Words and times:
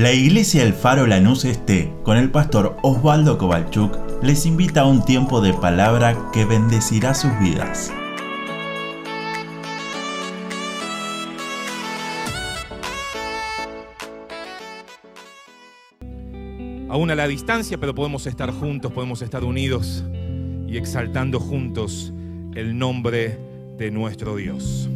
La 0.00 0.14
iglesia 0.14 0.62
El 0.62 0.72
Faro 0.72 1.06
Lanús 1.06 1.44
Este, 1.44 1.92
con 2.04 2.16
el 2.16 2.30
pastor 2.30 2.74
Osvaldo 2.82 3.36
Kovalchuk, 3.36 3.98
les 4.22 4.46
invita 4.46 4.80
a 4.80 4.86
un 4.86 5.04
tiempo 5.04 5.42
de 5.42 5.52
palabra 5.52 6.16
que 6.32 6.46
bendecirá 6.46 7.12
sus 7.12 7.30
vidas. 7.38 7.92
Aún 16.88 17.10
a 17.10 17.14
la 17.14 17.28
distancia, 17.28 17.76
pero 17.76 17.94
podemos 17.94 18.26
estar 18.26 18.50
juntos, 18.52 18.90
podemos 18.92 19.20
estar 19.20 19.44
unidos 19.44 20.02
y 20.66 20.78
exaltando 20.78 21.38
juntos 21.38 22.14
el 22.54 22.78
nombre 22.78 23.38
de 23.76 23.90
nuestro 23.90 24.36
Dios. 24.36 24.88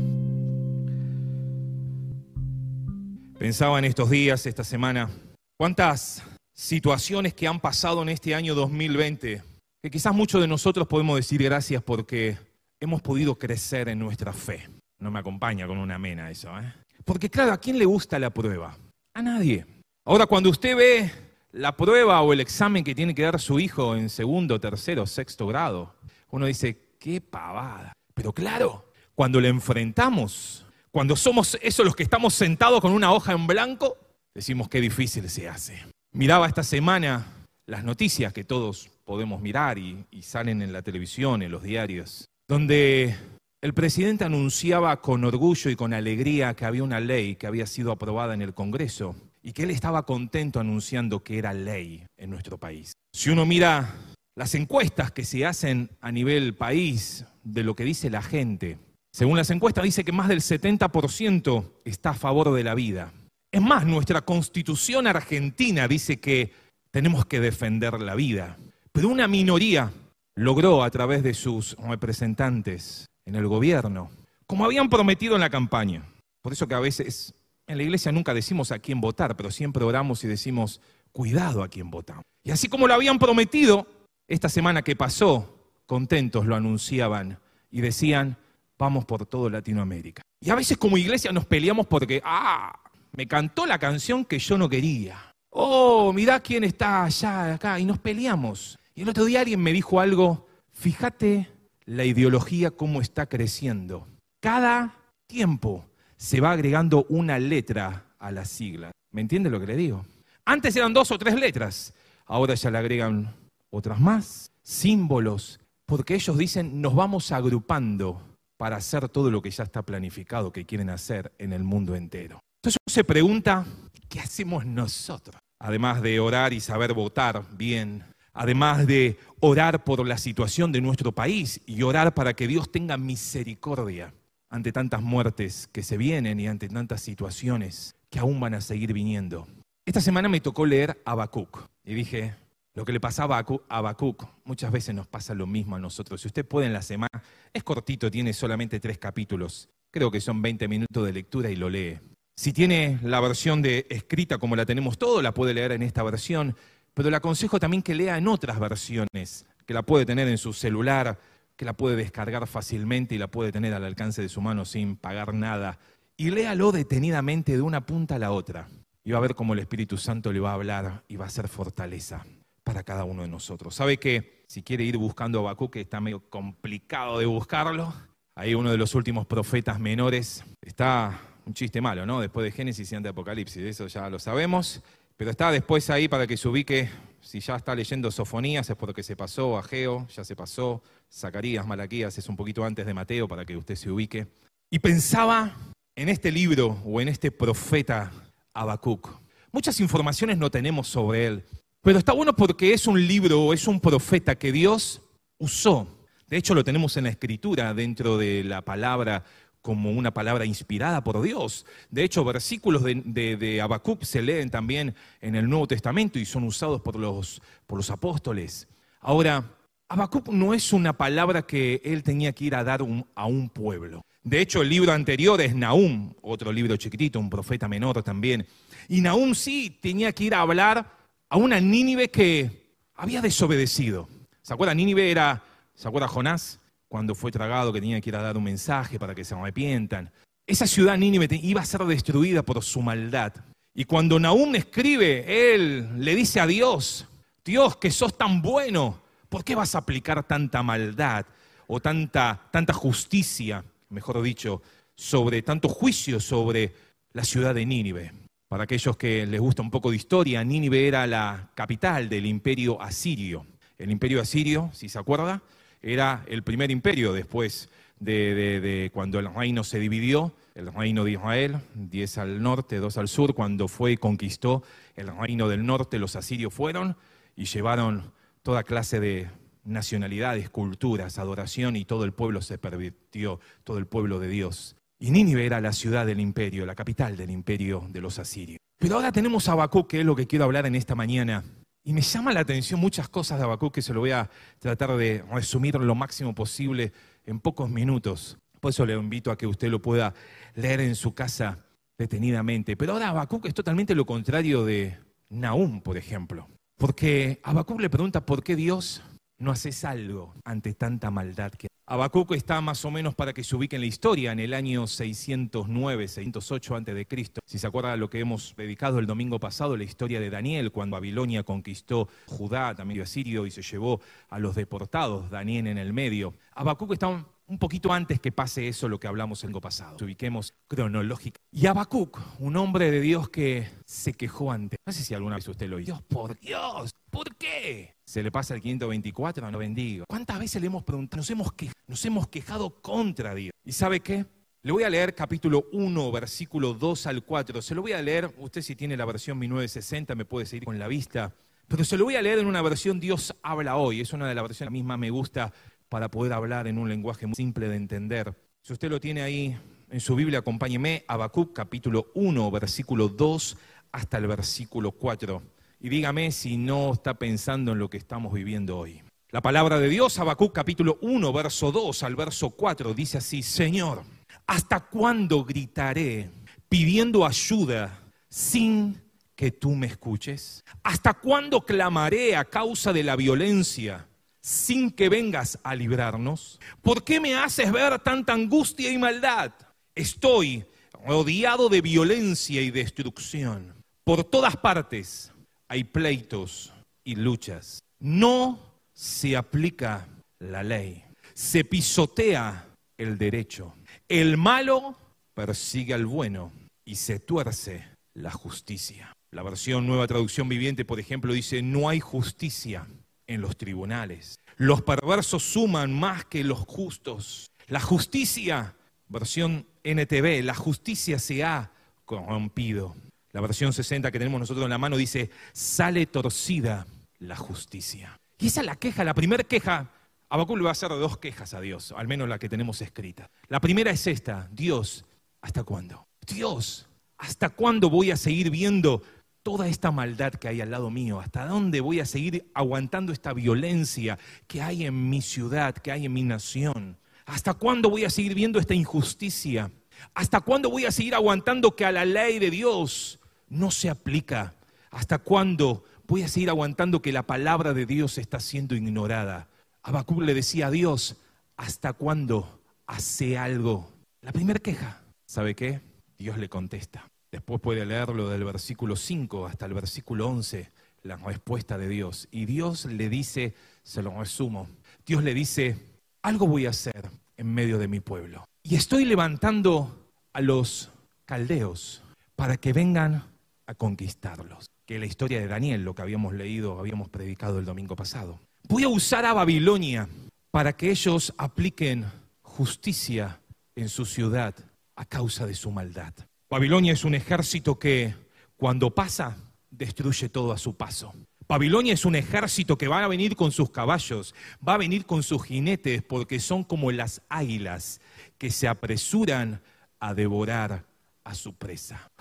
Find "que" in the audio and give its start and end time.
7.34-7.48, 9.82-9.90, 22.84-22.94, 23.16-23.22, 31.96-32.04, 38.32-38.44, 46.54-46.64, 47.34-47.48, 49.52-49.64, 51.24-51.38, 55.10-55.24, 57.74-57.82, 60.02-60.10, 66.18-66.50, 67.24-67.38, 76.66-76.74, 84.82-84.96, 94.24-94.38, 109.60-109.66, 119.42-119.50, 120.52-120.64, 132.34-132.48, 135.72-135.82, 138.10-138.18, 142.84-142.92, 150.10-150.20, 157.82-157.94, 159.64-159.72, 161.56-161.64, 173.98-174.43, 175.72-175.80, 186.28-186.36, 193.44-193.56, 204.36-204.52, 221.42-221.82, 222.32-222.46, 230.12-230.24, 232.12-232.76, 237.72-237.80, 238.00-238.10, 239.16-239.24, 247.78-247.90, 258.96-259.26, 289.88-290.00, 290.16-290.26, 293.74-293.82, 299.36-299.46, 311.52-311.68, 313.34-313.44, 318.08-318.20, 328.20-328.32, 328.98-329.06, 333.28-333.68, 354.70-354.78, 367.88-367.98, 379.36-379.52, 384.90-385.08, 416.24-416.44, 424.12-424.18, 432.38-432.48, 440.32-440.48, 444.48-444.62, 445.74-445.92, 451.76-451.84, 457.02-457.12, 482.56-482.72, 484.86-485.00, 485.96-486.02, 490.76-490.92, 497.80-498.14, 502.78-502.86, 508.38-508.52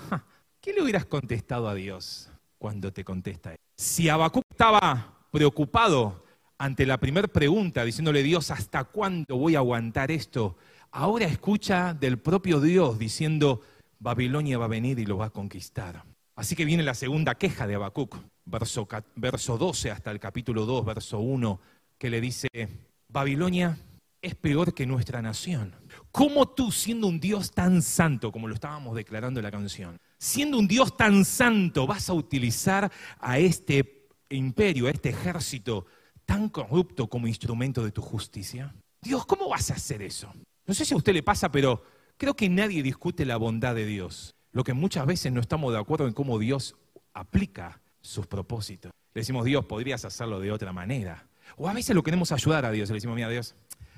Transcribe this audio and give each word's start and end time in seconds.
¿Qué 0.61 0.73
le 0.73 0.81
hubieras 0.81 1.05
contestado 1.05 1.69
a 1.69 1.75
Dios 1.75 2.31
cuando 2.57 2.91
te 2.91 3.03
contesta? 3.03 3.53
Si 3.77 4.09
Habacuc 4.09 4.45
estaba 4.49 5.27
preocupado 5.29 6.25
ante 6.57 6.87
la 6.87 6.97
primera 6.97 7.27
pregunta, 7.27 7.85
diciéndole 7.85 8.23
Dios, 8.23 8.49
¿hasta 8.49 8.83
cuándo 8.83 9.37
voy 9.37 9.53
a 9.53 9.59
aguantar 9.59 10.09
esto? 10.09 10.57
Ahora 10.89 11.27
escucha 11.27 11.93
del 11.93 12.17
propio 12.17 12.61
Dios 12.61 12.97
diciendo, 12.97 13.61
Babilonia 14.03 14.57
va 14.57 14.65
a 14.65 14.67
venir 14.67 14.99
y 14.99 15.05
lo 15.05 15.17
va 15.17 15.27
a 15.27 15.29
conquistar. 15.29 16.03
Así 16.35 16.57
que 16.57 16.65
viene 16.65 16.83
la 16.83 16.93
segunda 16.93 17.35
queja 17.35 17.65
de 17.65 17.75
Habacuc, 17.75 18.17
verso, 18.43 18.85
verso 19.15 19.57
12 19.57 19.91
hasta 19.91 20.11
el 20.11 20.19
capítulo 20.19 20.65
2, 20.65 20.83
verso 20.83 21.19
1, 21.19 21.59
que 21.97 22.09
le 22.09 22.19
dice, 22.19 22.49
Babilonia 23.07 23.77
es 24.21 24.35
peor 24.35 24.73
que 24.73 24.85
nuestra 24.85 25.21
nación. 25.21 25.73
¿Cómo 26.11 26.49
tú, 26.49 26.69
siendo 26.73 27.07
un 27.07 27.21
Dios 27.21 27.51
tan 27.51 27.81
santo, 27.81 28.33
como 28.33 28.49
lo 28.49 28.55
estábamos 28.55 28.93
declarando 28.93 29.39
en 29.39 29.45
la 29.45 29.51
canción, 29.51 29.97
siendo 30.17 30.57
un 30.57 30.67
Dios 30.67 30.97
tan 30.97 31.23
santo, 31.23 31.87
vas 31.87 32.09
a 32.09 32.13
utilizar 32.13 32.91
a 33.19 33.39
este 33.39 34.09
imperio, 34.29 34.87
a 34.87 34.91
este 34.91 35.11
ejército 35.11 35.85
tan 36.25 36.49
corrupto 36.49 37.07
como 37.07 37.25
instrumento 37.25 37.85
de 37.85 37.93
tu 37.93 38.01
justicia? 38.01 38.75
Dios, 39.01 39.25
¿cómo 39.25 39.47
vas 39.47 39.71
a 39.71 39.75
hacer 39.75 40.01
eso? 40.01 40.29
No 40.65 40.73
sé 40.73 40.83
si 40.83 40.93
a 40.93 40.97
usted 40.97 41.13
le 41.13 41.23
pasa, 41.23 41.49
pero 41.49 41.92
Creo 42.23 42.37
que 42.37 42.47
nadie 42.47 42.81
discute 42.81 43.25
la 43.25 43.35
bondad 43.35 43.75
de 43.75 43.85
Dios. 43.85 44.33
Lo 44.53 44.63
que 44.63 44.71
muchas 44.71 45.05
veces 45.05 45.33
no 45.33 45.41
estamos 45.41 45.73
de 45.73 45.79
acuerdo 45.79 46.07
en 46.07 46.13
cómo 46.13 46.39
Dios 46.39 46.77
aplica 47.13 47.81
sus 47.99 48.27
propósitos. 48.27 48.93
Le 49.13 49.19
decimos, 49.19 49.43
Dios, 49.43 49.65
podrías 49.65 50.05
hacerlo 50.05 50.39
de 50.39 50.49
otra 50.49 50.71
manera. 50.71 51.27
O 51.57 51.67
a 51.67 51.73
veces 51.73 51.93
lo 51.93 52.01
queremos 52.01 52.31
ayudar 52.31 52.63
a 52.63 52.71
Dios. 52.71 52.87
Le 52.87 52.95
decimos, 52.95 53.17
mira, 53.17 53.27
Dios, 53.27 53.55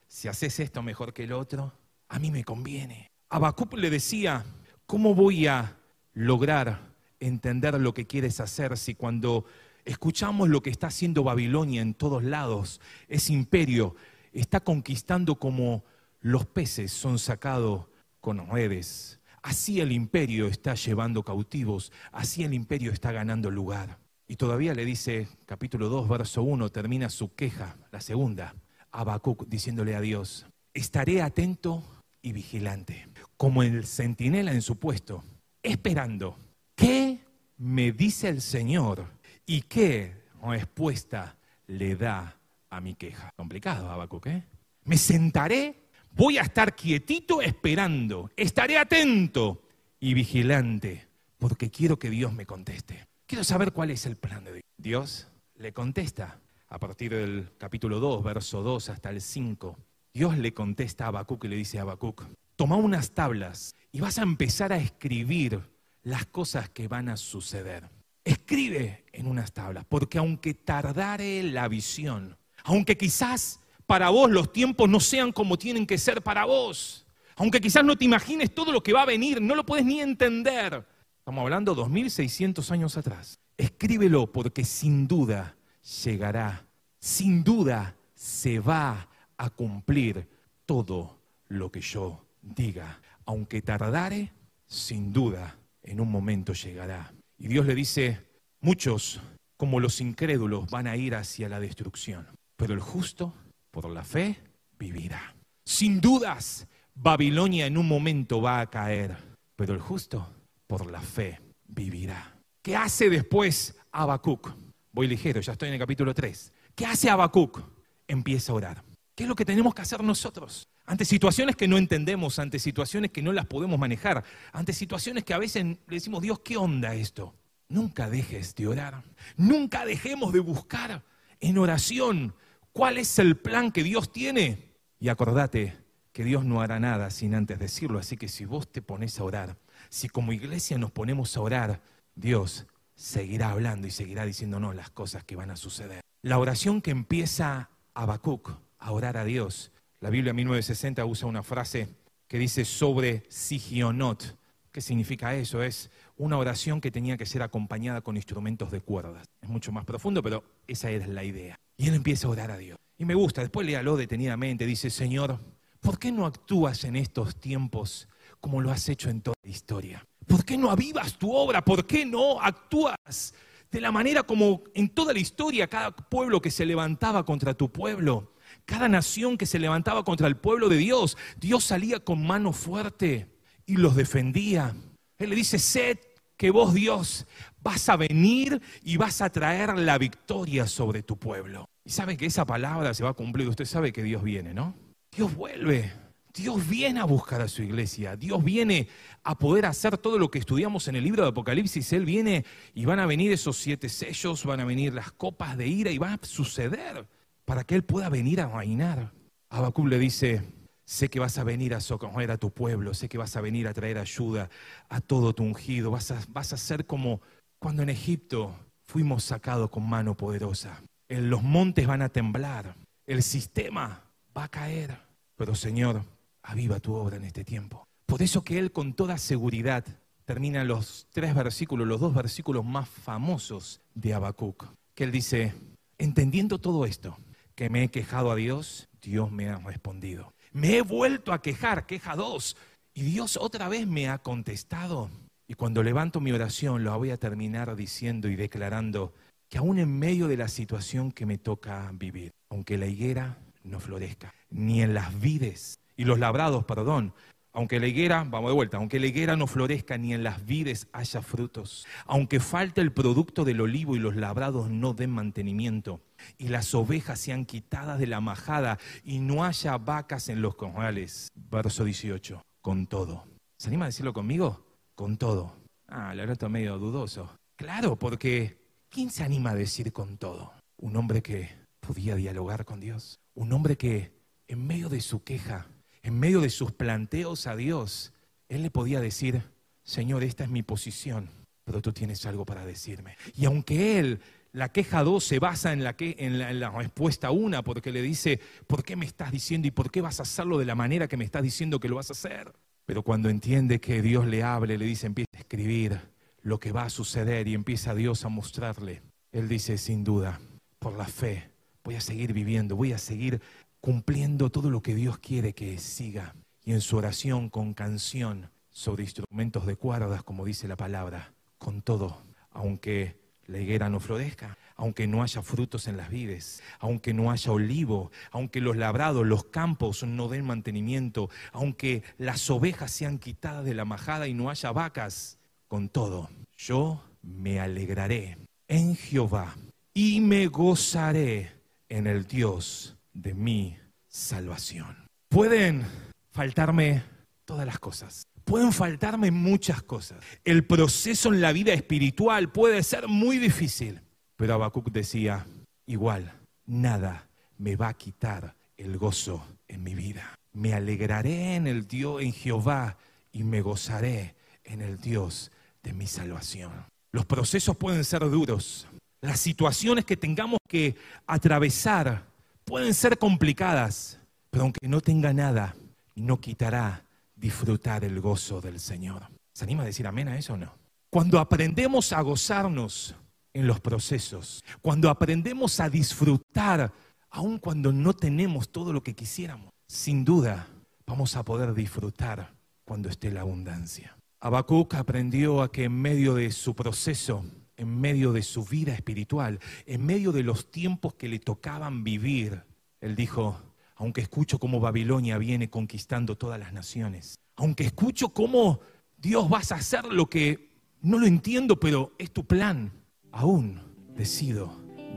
si 0.08 0.28
haces 0.28 0.60
esto 0.60 0.82
mejor 0.82 1.14
que 1.14 1.26
el 1.26 1.34
otro, 1.34 1.72
a 2.10 2.18
mí 2.18 2.32
me 2.32 2.44
conviene. 2.44 3.12
Habacuc 3.30 3.76
le 3.76 3.92
decía, 3.92 4.44
¿cómo 4.88 5.14
voy 5.14 5.46
a 5.46 5.78
lograr 6.16 6.96
entender 7.20 7.80
lo 7.80 7.94
que 7.94 8.08
quieres 8.08 8.40
hacer 8.40 8.76
si 8.76 8.96
cuando 8.96 9.46
escuchamos 9.84 10.50
lo 10.50 10.64
que 10.64 10.72
está 10.72 10.88
haciendo 10.88 11.24
Babilonia 11.24 11.84
en 11.84 11.94
todos 11.94 12.24
lados, 12.24 12.82
ese 13.08 13.34
imperio 13.34 13.96
está 14.34 14.62
conquistando 14.62 15.36
como 15.36 15.84
los 16.22 16.48
peces 16.48 16.92
son 16.92 17.20
sacados 17.20 17.86
con 18.26 18.50
redes? 18.50 19.20
Así 19.44 19.82
el 19.82 19.92
imperio 19.92 20.48
está 20.48 20.74
llevando 20.74 21.22
cautivos, 21.22 21.92
así 22.12 22.44
el 22.44 22.56
imperio 22.56 22.92
está 22.92 23.12
ganando 23.12 23.52
lugar. 23.52 24.00
Y 24.28 24.38
todavía 24.38 24.74
le 24.74 24.84
dice, 24.84 25.28
capítulo 25.46 25.90
2, 25.90 26.10
verso 26.10 26.42
1, 26.42 26.72
termina 26.72 27.12
su 27.12 27.36
queja, 27.36 27.78
la 27.92 28.02
segunda, 28.02 28.56
Habacuc 28.92 29.46
diciéndole 29.48 29.96
a 29.96 30.02
Dios, 30.02 30.48
estaré 30.74 31.22
atento 31.22 31.84
y 32.24 32.32
vigilante, 32.32 33.08
como 33.38 33.62
el 33.62 33.86
centinela 33.86 34.54
en 34.54 34.64
su 34.64 34.80
puesto, 34.80 35.24
esperando. 35.62 36.40
¿Qué 36.74 37.20
me 37.58 37.92
dice 37.92 38.30
el 38.30 38.42
Señor 38.42 39.06
y 39.46 39.62
qué 39.62 40.16
respuesta 40.42 41.38
le 41.68 41.96
da 41.96 42.40
a 42.72 42.82
mi 42.82 42.96
queja? 42.96 43.30
Complicado, 43.36 43.92
Habacuc, 43.92 44.26
¿eh? 44.26 44.44
Me 44.86 44.98
sentaré, 44.98 45.85
voy 46.16 46.38
a 46.38 46.44
estar 46.44 46.76
quietito 46.76 47.42
esperando, 47.42 48.32
estaré 48.36 48.78
atento 48.78 49.62
y 50.00 50.14
vigilante, 50.14 51.08
porque 51.38 51.70
quiero 51.70 52.00
que 52.00 52.10
Dios 52.10 52.34
me 52.34 52.46
conteste. 52.46 53.08
Quiero 53.26 53.44
saber 53.44 53.74
cuál 53.74 53.92
es 53.92 54.06
el 54.06 54.16
plan 54.16 54.44
de 54.44 54.54
Dios. 54.54 54.64
Dios 54.78 55.28
le 55.58 55.74
contesta 55.74 56.40
a 56.70 56.80
partir 56.80 57.14
del 57.14 57.52
capítulo 57.58 58.00
2, 58.00 58.24
verso 58.24 58.62
2 58.62 58.90
hasta 58.90 59.10
el 59.10 59.22
5. 59.22 59.78
Dios 60.14 60.38
le 60.38 60.54
contesta 60.54 61.06
a 61.06 61.08
Habacuc 61.10 61.44
y 61.46 61.48
le 61.50 61.56
dice 61.58 61.80
a 61.80 61.82
Habacuc, 61.82 62.24
toma 62.56 62.78
unas 62.78 63.12
tablas 63.12 63.76
y 63.92 64.00
vas 64.00 64.18
a 64.18 64.24
empezar 64.24 64.72
a 64.72 64.78
escribir 64.78 65.62
las 66.04 66.26
cosas 66.26 66.70
que 66.70 66.88
van 66.88 67.10
a 67.10 67.18
suceder. 67.18 67.90
Escribe 68.24 69.04
en 69.12 69.28
unas 69.28 69.52
tablas, 69.52 69.86
porque 69.88 70.18
aunque 70.18 70.54
tardare 70.54 71.44
la 71.44 71.68
visión, 71.68 72.38
aunque 72.64 72.98
quizás 72.98 73.60
para 73.86 74.10
vos 74.10 74.30
los 74.32 74.52
tiempos 74.52 74.90
no 74.90 75.00
sean 75.00 75.32
como 75.32 75.58
tienen 75.58 75.86
que 75.86 75.98
ser 75.98 76.22
para 76.22 76.46
vos, 76.46 77.06
aunque 77.36 77.62
quizás 77.62 77.84
no 77.84 77.98
te 77.98 78.06
imagines 78.06 78.54
todo 78.54 78.72
lo 78.72 78.82
que 78.82 78.94
va 78.94 79.04
a 79.04 79.06
venir, 79.06 79.42
no 79.42 79.56
lo 79.56 79.66
puedes 79.66 79.86
ni 79.86 80.00
entender, 80.00 80.86
Estamos 81.26 81.42
hablando 81.42 81.74
2600 81.74 82.70
años 82.70 82.98
atrás. 82.98 83.40
Escríbelo 83.58 84.32
porque 84.32 84.64
sin 84.64 85.08
duda 85.08 85.58
llegará, 86.04 86.68
sin 87.00 87.44
duda 87.44 87.96
se 88.14 88.60
va 88.60 89.10
a 89.36 89.50
cumplir 89.50 90.30
todo 90.68 91.18
lo 91.48 91.72
que 91.72 91.82
yo 91.82 92.24
diga. 92.44 93.02
Aunque 93.26 93.64
tardare, 93.64 94.34
sin 94.68 95.12
duda 95.12 95.58
en 95.82 96.00
un 96.00 96.12
momento 96.12 96.54
llegará. 96.54 97.12
Y 97.40 97.48
Dios 97.48 97.66
le 97.66 97.74
dice, 97.74 98.22
muchos 98.62 99.20
como 99.58 99.80
los 99.80 100.02
incrédulos 100.02 100.70
van 100.70 100.86
a 100.86 100.96
ir 100.96 101.16
hacia 101.16 101.50
la 101.50 101.60
destrucción, 101.60 102.28
pero 102.56 102.76
el 102.76 102.82
justo, 102.82 103.34
por 103.76 103.90
la 103.90 104.06
fe, 104.06 104.38
vivirá. 104.80 105.36
Sin 105.66 106.00
dudas, 106.00 106.66
Babilonia 106.94 107.66
en 107.66 107.78
un 107.78 107.86
momento 107.86 108.42
va 108.42 108.62
a 108.62 108.70
caer, 108.70 109.18
pero 109.58 109.74
el 109.74 109.82
justo 109.82 110.26
por 110.66 110.90
la 110.90 111.02
fe 111.02 111.42
vivirá. 111.68 112.40
¿Qué 112.62 112.78
hace 112.78 113.10
después 113.10 113.76
Habacuc? 113.92 114.56
Voy 114.94 115.10
ligero, 115.10 115.42
ya 115.42 115.52
estoy 115.52 115.68
en 115.68 115.74
el 115.74 115.80
capítulo 115.82 116.14
3. 116.14 116.54
¿Qué 116.74 116.86
hace 116.86 117.10
Habacuc? 117.10 117.60
Empieza 118.08 118.54
a 118.54 118.56
orar. 118.56 118.84
¿Qué 119.14 119.24
es 119.24 119.30
lo 119.30 119.36
que 119.36 119.44
tenemos 119.44 119.76
que 119.76 119.82
hacer 119.82 120.02
nosotros? 120.02 120.70
Ante 120.86 121.04
situaciones 121.04 121.58
que 121.58 121.68
no 121.68 121.78
entendemos, 121.78 122.40
ante 122.40 122.60
situaciones 122.60 123.12
que 123.12 123.22
no 123.22 123.34
las 123.34 123.46
podemos 123.46 123.78
manejar, 123.78 124.24
ante 124.54 124.72
situaciones 124.72 125.26
que 125.26 125.34
a 125.34 125.38
veces 125.38 125.66
le 125.66 125.78
decimos, 125.86 126.22
Dios, 126.22 126.40
¿qué 126.40 126.56
onda 126.56 126.96
esto? 126.96 127.36
Nunca 127.68 128.10
dejes 128.10 128.56
de 128.56 128.68
orar. 128.68 129.04
Nunca 129.36 129.86
dejemos 129.86 130.32
de 130.32 130.40
buscar 130.40 131.04
en 131.42 131.58
oración 131.58 132.34
cuál 132.76 132.98
es 132.98 133.18
el 133.20 133.38
plan 133.38 133.72
que 133.72 133.84
Dios 133.84 134.12
tiene. 134.12 134.76
Y 135.00 135.08
acordate 135.08 135.78
que 136.12 136.26
Dios 136.26 136.44
no 136.44 136.62
hará 136.62 136.78
nada 136.78 137.10
sin 137.10 137.34
antes 137.34 137.58
decirlo. 137.58 138.00
Así 138.00 138.18
que 138.18 138.28
si 138.28 138.44
vos 138.44 138.70
te 138.70 138.82
pones 138.82 139.18
a 139.18 139.24
orar, 139.24 139.58
si 139.90 140.10
como 140.10 140.34
iglesia 140.34 140.78
nos 140.78 140.92
ponemos 140.92 141.36
a 141.38 141.42
orar, 141.42 141.82
Dios 142.16 142.68
seguirá 142.94 143.52
hablando 143.52 143.88
y 143.88 143.92
seguirá 143.92 144.26
diciéndonos 144.26 144.76
las 144.76 144.90
cosas 144.90 145.24
que 145.24 145.38
van 145.38 145.52
a 145.52 145.56
suceder. 145.56 146.02
La 146.22 146.38
oración 146.38 146.82
que 146.82 146.92
empieza 146.92 147.70
Habacuc 147.94 148.52
a 148.78 148.92
orar 148.92 149.16
a 149.16 149.24
Dios. 149.24 149.72
La 150.02 150.10
Biblia 150.10 150.34
1960 150.34 151.06
usa 151.06 151.30
una 151.30 151.44
frase 151.44 151.88
que 152.28 152.38
dice 152.38 152.66
sobre 152.66 153.24
Sigionot. 153.30 154.38
¿Qué 154.74 154.82
significa 154.82 155.34
eso? 155.34 155.64
Es 155.64 155.90
una 156.18 156.38
oración 156.38 156.82
que 156.82 156.92
tenía 156.92 157.16
que 157.16 157.26
ser 157.26 157.42
acompañada 157.42 158.02
con 158.02 158.18
instrumentos 158.18 158.70
de 158.70 158.82
cuerdas. 158.82 159.26
Es 159.42 159.48
mucho 159.48 159.72
más 159.72 159.86
profundo, 159.86 160.22
pero 160.22 160.44
esa 160.68 160.92
es 160.92 161.08
la 161.08 161.24
idea. 161.24 161.58
Y 161.78 161.88
él 161.88 161.96
empieza 161.96 162.28
a 162.28 162.32
orar 162.32 162.52
a 162.52 162.58
Dios. 162.58 162.78
Y 162.98 163.06
me 163.06 163.16
gusta, 163.16 163.42
después 163.42 163.68
léalo 163.68 163.98
detenidamente, 163.98 164.66
dice, 164.66 164.90
Señor, 164.90 165.40
¿por 165.82 166.00
qué 166.00 166.12
no 166.12 166.26
actúas 166.26 166.84
en 166.86 166.96
estos 166.96 167.36
tiempos 167.36 168.08
como 168.46 168.62
lo 168.62 168.70
has 168.70 168.90
hecho 168.90 169.10
en 169.10 169.22
toda 169.22 169.36
la 169.42 169.50
historia. 169.50 170.06
¿Por 170.28 170.46
qué 170.46 170.56
no 170.56 170.70
avivas 170.70 171.18
tu 171.18 171.34
obra? 171.34 171.66
¿Por 171.66 171.88
qué 171.88 172.06
no 172.06 172.40
actúas 172.40 173.34
de 173.72 173.82
la 173.82 173.92
manera 173.92 174.22
como 174.22 174.62
en 174.76 174.90
toda 174.90 175.14
la 175.14 175.18
historia 175.20 175.66
cada 175.66 175.90
pueblo 175.96 176.40
que 176.40 176.52
se 176.52 176.64
levantaba 176.64 177.26
contra 177.26 177.56
tu 177.56 177.72
pueblo, 177.72 178.34
cada 178.66 178.88
nación 178.88 179.36
que 179.36 179.48
se 179.48 179.58
levantaba 179.58 180.04
contra 180.04 180.28
el 180.28 180.38
pueblo 180.38 180.70
de 180.70 180.78
Dios, 180.78 181.18
Dios 181.38 181.64
salía 181.64 182.00
con 182.00 182.24
mano 182.24 182.54
fuerte 182.54 183.28
y 183.66 183.78
los 183.78 183.96
defendía? 183.96 184.76
Él 185.18 185.32
le 185.32 185.36
dice, 185.36 185.58
sed 185.58 185.98
que 186.38 186.52
vos 186.52 186.76
Dios 186.76 187.26
vas 187.66 187.90
a 187.90 187.98
venir 187.98 188.62
y 188.84 188.96
vas 188.98 189.22
a 189.22 189.32
traer 189.32 189.76
la 189.76 189.98
victoria 189.98 190.68
sobre 190.68 191.02
tu 191.02 191.18
pueblo. 191.18 191.68
Y 191.84 191.90
sabe 191.90 192.16
que 192.16 192.28
esa 192.28 192.46
palabra 192.46 192.94
se 192.94 193.04
va 193.04 193.10
a 193.10 193.14
cumplir. 193.14 193.50
Usted 193.50 193.66
sabe 193.66 193.92
que 193.92 194.04
Dios 194.04 194.24
viene, 194.24 194.54
¿no? 194.54 194.76
Dios 195.12 195.36
vuelve. 195.36 195.92
Dios 196.32 196.68
viene 196.70 197.00
a 197.00 197.06
buscar 197.06 197.42
a 197.42 197.48
su 197.48 197.64
iglesia, 197.64 198.18
Dios 198.18 198.44
viene 198.44 198.90
a 199.24 199.38
poder 199.38 199.66
hacer 199.66 199.98
todo 199.98 200.20
lo 200.20 200.30
que 200.30 200.40
estudiamos 200.40 200.90
en 200.90 200.98
el 200.98 201.04
libro 201.06 201.24
de 201.24 201.30
Apocalipsis, 201.30 201.94
Él 201.94 202.04
viene 202.04 202.44
y 202.74 202.84
van 202.84 203.00
a 203.00 203.06
venir 203.06 203.32
esos 203.32 203.56
siete 203.56 203.88
sellos, 203.88 204.44
van 204.44 204.60
a 204.60 204.66
venir 204.66 204.94
las 204.94 205.14
copas 205.14 205.58
de 205.58 205.70
ira 205.70 205.92
y 205.92 205.98
va 205.98 206.12
a 206.12 206.20
suceder 206.24 207.08
para 207.46 207.64
que 207.64 207.76
Él 207.76 207.86
pueda 207.86 208.10
venir 208.10 208.42
a 208.42 208.50
reinar. 208.50 209.14
Habacuc 209.50 209.88
le 209.88 209.98
dice, 209.98 210.44
sé 210.84 211.08
que 211.08 211.22
vas 211.22 211.38
a 211.38 211.46
venir 211.46 211.74
a 211.74 211.80
socorrer 211.80 212.30
a 212.32 212.38
tu 212.38 212.52
pueblo, 212.52 212.94
sé 212.94 213.08
que 213.08 213.18
vas 213.18 213.38
a 213.38 213.42
venir 213.42 213.70
a 213.70 213.74
traer 213.74 213.98
ayuda 213.98 214.50
a 214.90 215.00
todo 215.00 215.34
tu 215.34 215.44
ungido, 215.44 215.90
vas 215.90 216.12
a, 216.12 216.22
vas 216.28 216.52
a 216.52 216.58
ser 216.58 216.86
como 216.86 217.22
cuando 217.66 217.82
en 217.82 217.90
Egipto 217.90 218.56
fuimos 218.84 219.24
sacados 219.24 219.72
con 219.72 219.90
mano 219.90 220.16
poderosa. 220.16 220.84
Los 221.10 221.42
montes 221.42 221.88
van 221.88 222.04
a 222.04 222.10
temblar, 222.10 222.76
el 223.08 223.24
sistema 223.24 224.04
va 224.38 224.44
a 224.44 224.50
caer, 224.50 225.00
pero 225.36 225.56
Señor, 225.56 226.04
aviva 226.44 226.80
tu 226.80 226.94
obra 226.94 227.18
en 227.18 227.24
este 227.24 227.44
tiempo. 227.44 227.88
Por 228.06 228.22
eso 228.22 228.44
que 228.44 228.60
Él 228.60 228.72
con 228.72 228.94
toda 228.94 229.18
seguridad 229.18 229.84
termina 230.26 230.64
los 230.64 231.08
tres 231.10 231.34
versículos, 231.34 231.88
los 231.88 232.00
dos 232.00 232.14
versículos 232.14 232.64
más 232.64 232.88
famosos 232.88 233.82
de 233.96 234.14
Habacuc, 234.14 234.68
que 234.94 235.06
Él 235.06 235.12
dice, 235.12 235.56
entendiendo 235.98 236.60
todo 236.60 236.86
esto, 236.86 237.18
que 237.56 237.72
me 237.72 237.86
he 237.86 237.88
quejado 237.90 238.30
a 238.30 238.36
Dios, 238.36 238.90
Dios 239.02 239.32
me 239.32 239.50
ha 239.50 239.58
respondido. 239.58 240.36
Me 240.52 240.78
he 240.78 240.82
vuelto 240.84 241.34
a 241.34 241.42
quejar, 241.42 241.88
queja 241.88 242.16
dos, 242.16 242.58
y 242.94 243.02
Dios 243.02 243.40
otra 243.42 243.70
vez 243.70 243.88
me 243.88 244.08
ha 244.08 244.20
contestado. 244.20 245.10
Y 245.48 245.54
cuando 245.54 245.84
levanto 245.84 246.20
mi 246.20 246.32
oración, 246.32 246.84
lo 246.84 246.98
voy 246.98 247.12
a 247.12 247.18
terminar 247.18 247.76
diciendo 247.76 248.30
y 248.30 248.36
declarando 248.36 249.14
que 249.48 249.60
aún 249.60 249.78
en 249.78 250.00
medio 250.00 250.28
de 250.28 250.38
la 250.38 250.48
situación 250.48 251.12
que 251.12 251.26
me 251.26 251.38
toca 251.38 251.92
vivir, 251.94 252.32
aunque 252.50 252.78
la 252.78 252.88
higuera 252.88 253.38
no 253.64 253.80
florezca, 253.80 254.34
ni 254.50 254.82
en 254.82 254.94
las 254.94 255.20
vides 255.20 255.80
y 255.96 256.06
los 256.06 256.20
labrados, 256.20 256.66
perdón. 256.66 257.14
Aunque 257.54 257.80
la 257.80 257.88
higuera, 257.88 258.26
vamos 258.28 258.50
de 258.50 258.56
vuelta, 258.56 258.76
aunque 258.76 259.00
la 259.00 259.06
higuera 259.06 259.38
no 259.38 259.48
florezca 259.48 259.98
ni 259.98 260.14
en 260.14 260.24
las 260.24 260.46
vides 260.46 260.90
haya 260.92 261.22
frutos, 261.22 261.88
aunque 262.06 262.42
falte 262.42 262.82
el 262.82 262.92
producto 262.92 263.46
del 263.46 263.62
olivo 263.62 263.96
y 263.96 264.00
los 264.00 264.18
labrados 264.18 264.70
no 264.70 264.94
den 264.94 265.12
mantenimiento, 265.12 266.02
y 266.38 266.50
las 266.50 266.76
ovejas 266.76 267.18
sean 267.18 267.46
quitadas 267.46 267.98
de 267.98 268.08
la 268.08 268.20
majada 268.20 268.78
y 269.06 269.20
no 269.20 269.46
haya 269.46 269.78
vacas 269.78 270.28
en 270.28 270.42
los 270.42 270.56
corrales. 270.56 271.32
Verso 271.50 271.86
18, 271.86 272.42
con 272.60 272.88
todo. 272.88 273.24
¿Se 273.58 273.70
anima 273.70 273.86
a 273.86 273.88
decirlo 273.88 274.12
conmigo? 274.12 274.65
Con 274.96 275.18
todo. 275.18 275.54
Ah, 275.88 276.14
verdad 276.16 276.34
está 276.34 276.50
medio 276.50 276.78
dudoso. 276.78 277.30
Claro, 277.58 277.98
porque 277.98 278.58
¿quién 278.90 279.12
se 279.12 279.24
anima 279.24 279.52
a 279.52 279.56
decir 279.56 279.94
con 279.94 280.18
todo? 280.18 280.54
Un 280.78 280.96
hombre 280.96 281.22
que 281.22 281.50
podía 281.80 282.16
dialogar 282.16 282.66
con 282.66 282.80
Dios, 282.80 283.20
un 283.36 283.54
hombre 283.54 283.78
que 283.78 284.12
en 284.48 284.66
medio 284.66 284.90
de 284.90 285.02
su 285.02 285.24
queja 285.24 285.68
en 286.06 286.20
medio 286.20 286.40
de 286.40 286.52
sus 286.52 286.72
planteos 286.72 287.48
a 287.48 287.56
Dios, 287.56 288.14
él 288.48 288.62
le 288.62 288.70
podía 288.70 289.02
decir, 289.02 289.42
Señor, 289.84 290.24
esta 290.24 290.44
es 290.44 290.52
mi 290.52 290.62
posición, 290.62 291.32
pero 291.64 291.82
tú 291.82 291.94
tienes 291.94 292.24
algo 292.28 292.46
para 292.46 292.64
decirme. 292.64 293.18
Y 293.36 293.46
aunque 293.46 293.98
él, 293.98 294.22
la 294.52 294.72
queja 294.72 295.02
2 295.02 295.24
se 295.24 295.40
basa 295.40 295.74
en 295.74 295.84
la, 295.84 295.96
que, 295.96 296.16
en 296.20 296.60
la, 296.60 296.70
respuesta 296.70 297.32
1, 297.32 297.64
porque 297.64 297.92
le 297.92 298.04
dice, 298.04 298.40
¿por 298.68 298.84
qué 298.84 298.96
me 298.96 299.08
estás 299.08 299.32
diciendo 299.32 299.68
y 299.68 299.72
por 299.72 299.90
qué 299.90 300.02
vas 300.02 300.20
a 300.20 300.24
hacerlo 300.24 300.60
de 300.60 300.66
la 300.66 300.76
manera 300.76 301.08
que 301.08 301.18
me 301.18 301.26
estás 301.26 301.42
diciendo 301.42 301.80
que 301.80 301.90
lo 301.90 301.96
vas 301.96 302.12
a 302.12 302.14
hacer? 302.14 302.54
Pero 302.86 303.04
cuando 303.04 303.30
entiende 303.30 303.80
que 303.80 304.02
Dios 304.02 304.28
le 304.28 304.44
hable, 304.44 304.78
le 304.78 304.86
dice, 304.86 305.08
empieza 305.08 305.32
a 305.36 305.40
escribir 305.40 306.00
lo 306.42 306.60
que 306.60 306.72
va 306.72 306.84
a 306.84 306.90
suceder 306.90 307.48
y 307.48 307.56
empieza 307.56 307.96
Dios 307.96 308.24
a 308.26 308.30
mostrarle. 308.30 309.02
Él 309.32 309.48
dice, 309.48 309.78
sin 309.78 310.04
duda, 310.04 310.40
por 310.80 310.96
la 310.96 311.06
fe, 311.06 311.50
voy 311.84 311.96
a 311.96 312.02
seguir 312.02 312.34
viviendo, 312.34 312.76
voy 312.76 312.94
a 312.94 312.98
seguir 312.98 313.42
cumpliendo 313.82 314.50
todo 314.52 314.70
lo 314.70 314.82
que 314.82 314.96
Dios 314.96 315.18
quiere 315.18 315.54
que 315.54 315.78
siga. 315.80 316.36
Y 316.64 316.74
en 316.74 316.82
su 316.82 316.98
oración 316.98 317.50
con 317.50 317.74
canción 317.74 318.50
sobre 318.70 319.04
instrumentos 319.04 319.66
de 319.66 319.76
cuerdas, 319.76 320.24
como 320.24 320.46
dice 320.46 320.68
la 320.68 320.76
palabra, 320.76 321.34
con 321.58 321.82
todo, 321.82 322.22
aunque 322.52 323.20
la 323.48 323.60
higuera 323.60 323.90
no 323.90 324.00
florezca, 324.00 324.58
aunque 324.76 325.08
no 325.08 325.24
haya 325.24 325.42
frutos 325.42 325.88
en 325.88 325.98
las 325.98 326.10
vides, 326.10 326.62
aunque 326.80 327.14
no 327.14 327.32
haya 327.32 327.52
olivo, 327.52 328.12
aunque 328.32 328.62
los 328.62 328.78
labrados, 328.78 329.26
los 329.26 329.46
campos 329.46 330.04
no 330.04 330.28
den 330.28 330.46
mantenimiento, 330.46 331.30
aunque 331.52 332.04
las 332.18 332.50
ovejas 332.50 332.92
sean 332.92 333.20
quitadas 333.20 333.66
de 333.66 333.74
la 333.74 333.86
majada 333.86 334.28
y 334.28 334.34
no 334.34 334.50
haya 334.50 334.72
vacas, 334.72 335.40
con 335.68 335.90
todo, 335.90 336.30
yo 336.58 337.04
me 337.22 337.60
alegraré 337.60 338.38
en 338.68 338.96
Jehová 338.96 339.56
y 339.94 340.22
me 340.22 340.48
gozaré 340.48 341.52
en 341.90 342.08
el 342.08 342.28
Dios 342.28 342.96
de 343.14 343.34
mi 343.34 343.78
salvación. 344.08 344.96
Pueden 345.30 345.86
faltarme 346.32 347.04
todas 347.46 347.66
las 347.66 347.80
cosas. 347.80 348.28
Pueden 348.44 348.72
faltarme 348.72 349.32
muchas 349.32 349.82
cosas. 349.82 350.20
El 350.44 350.66
proceso 350.66 351.34
en 351.34 351.42
la 351.42 351.52
vida 351.52 351.74
espiritual 351.74 352.52
puede 352.52 352.84
ser 352.84 353.08
muy 353.08 353.40
difícil. 353.40 354.02
Pero 354.36 354.54
Habacuc 354.54 354.92
decía, 354.92 355.46
igual, 355.86 356.34
nada 356.66 357.28
me 357.58 357.76
va 357.76 357.90
a 357.90 357.94
quitar 357.94 358.56
el 358.78 358.98
gozo 358.98 359.46
en 359.68 359.84
mi 359.84 359.96
vida. 359.96 360.36
Me 360.54 360.74
alegraré 360.74 361.56
en 361.56 361.68
el 361.68 361.88
Dios, 361.88 362.22
en 362.22 362.34
Jehová, 362.34 362.98
y 363.32 363.44
me 363.44 363.62
gozaré 363.62 364.36
en 364.64 364.82
el 364.82 365.00
Dios 365.00 365.52
de 365.84 365.94
mi 365.94 366.08
salvación. 366.08 366.72
Los 367.12 367.26
procesos 367.26 367.78
pueden 367.78 368.04
ser 368.04 368.22
duros. 368.30 368.88
Las 369.22 369.40
situaciones 369.40 370.06
que 370.06 370.18
tengamos 370.18 370.60
que 370.68 370.96
atravesar 371.28 372.26
pueden 372.66 372.94
ser 372.94 373.18
complicadas, 373.18 374.20
pero 374.50 374.64
aunque 374.64 374.88
no 374.88 375.02
tenga 375.02 375.34
nada, 375.34 375.76
no 376.16 376.40
quitará 376.40 377.04
disfrutar 377.36 378.04
el 378.04 378.20
gozo 378.20 378.62
del 378.62 378.80
Señor. 378.80 379.28
¿Se 379.54 379.64
anima 379.64 379.84
a 379.84 379.86
decir 379.86 380.08
amén 380.08 380.28
a 380.28 380.38
eso 380.38 380.54
o 380.54 380.58
no? 380.58 380.74
Cuando 381.10 381.40
aprendemos 381.40 382.12
a 382.12 382.22
gozarnos 382.22 383.16
en 383.56 383.68
los 383.68 383.80
procesos, 383.80 384.66
cuando 384.82 385.10
aprendemos 385.10 385.80
a 385.80 385.90
disfrutar, 385.90 386.92
aun 387.30 387.58
cuando 387.58 387.94
no 387.94 388.12
tenemos 388.12 388.70
todo 388.70 388.92
lo 388.92 389.02
que 389.02 389.16
quisiéramos, 389.16 389.72
sin 389.88 390.26
duda 390.26 390.68
vamos 391.08 391.38
a 391.38 391.44
poder 391.44 391.74
disfrutar 391.74 392.54
cuando 392.84 393.08
esté 393.08 393.32
la 393.32 393.42
abundancia. 393.42 394.18
Habacuc 394.42 394.96
aprendió 394.96 395.62
a 395.62 395.72
que 395.72 395.86
en 395.86 395.94
medio 395.94 396.36
de 396.36 396.52
su 396.52 396.76
proceso, 396.76 397.46
en 397.78 397.98
medio 397.98 398.34
de 398.34 398.44
su 398.44 398.66
vida 398.66 398.94
espiritual, 398.94 399.60
en 399.86 400.06
medio 400.06 400.34
de 400.34 400.44
los 400.44 400.70
tiempos 400.70 401.14
que 401.14 401.30
le 401.30 401.40
tocaban 401.40 402.04
vivir, 402.04 402.62
él 403.00 403.16
dijo, 403.16 403.58
aunque 403.96 404.20
escucho 404.20 404.60
cómo 404.60 404.82
Babilonia 404.82 405.38
viene 405.38 405.70
conquistando 405.70 406.38
todas 406.38 406.60
las 406.60 406.74
naciones, 406.74 407.40
aunque 407.56 407.86
escucho 407.86 408.34
cómo 408.34 408.82
Dios 409.18 409.48
vas 409.48 409.72
a 409.72 409.76
hacer 409.76 410.04
lo 410.04 410.30
que 410.30 410.72
no 411.02 411.20
lo 411.20 411.26
entiendo, 411.26 411.80
pero 411.80 412.14
es 412.20 412.32
tu 412.32 412.46
plan, 412.46 412.92
aún 413.36 413.82
decido 414.16 414.72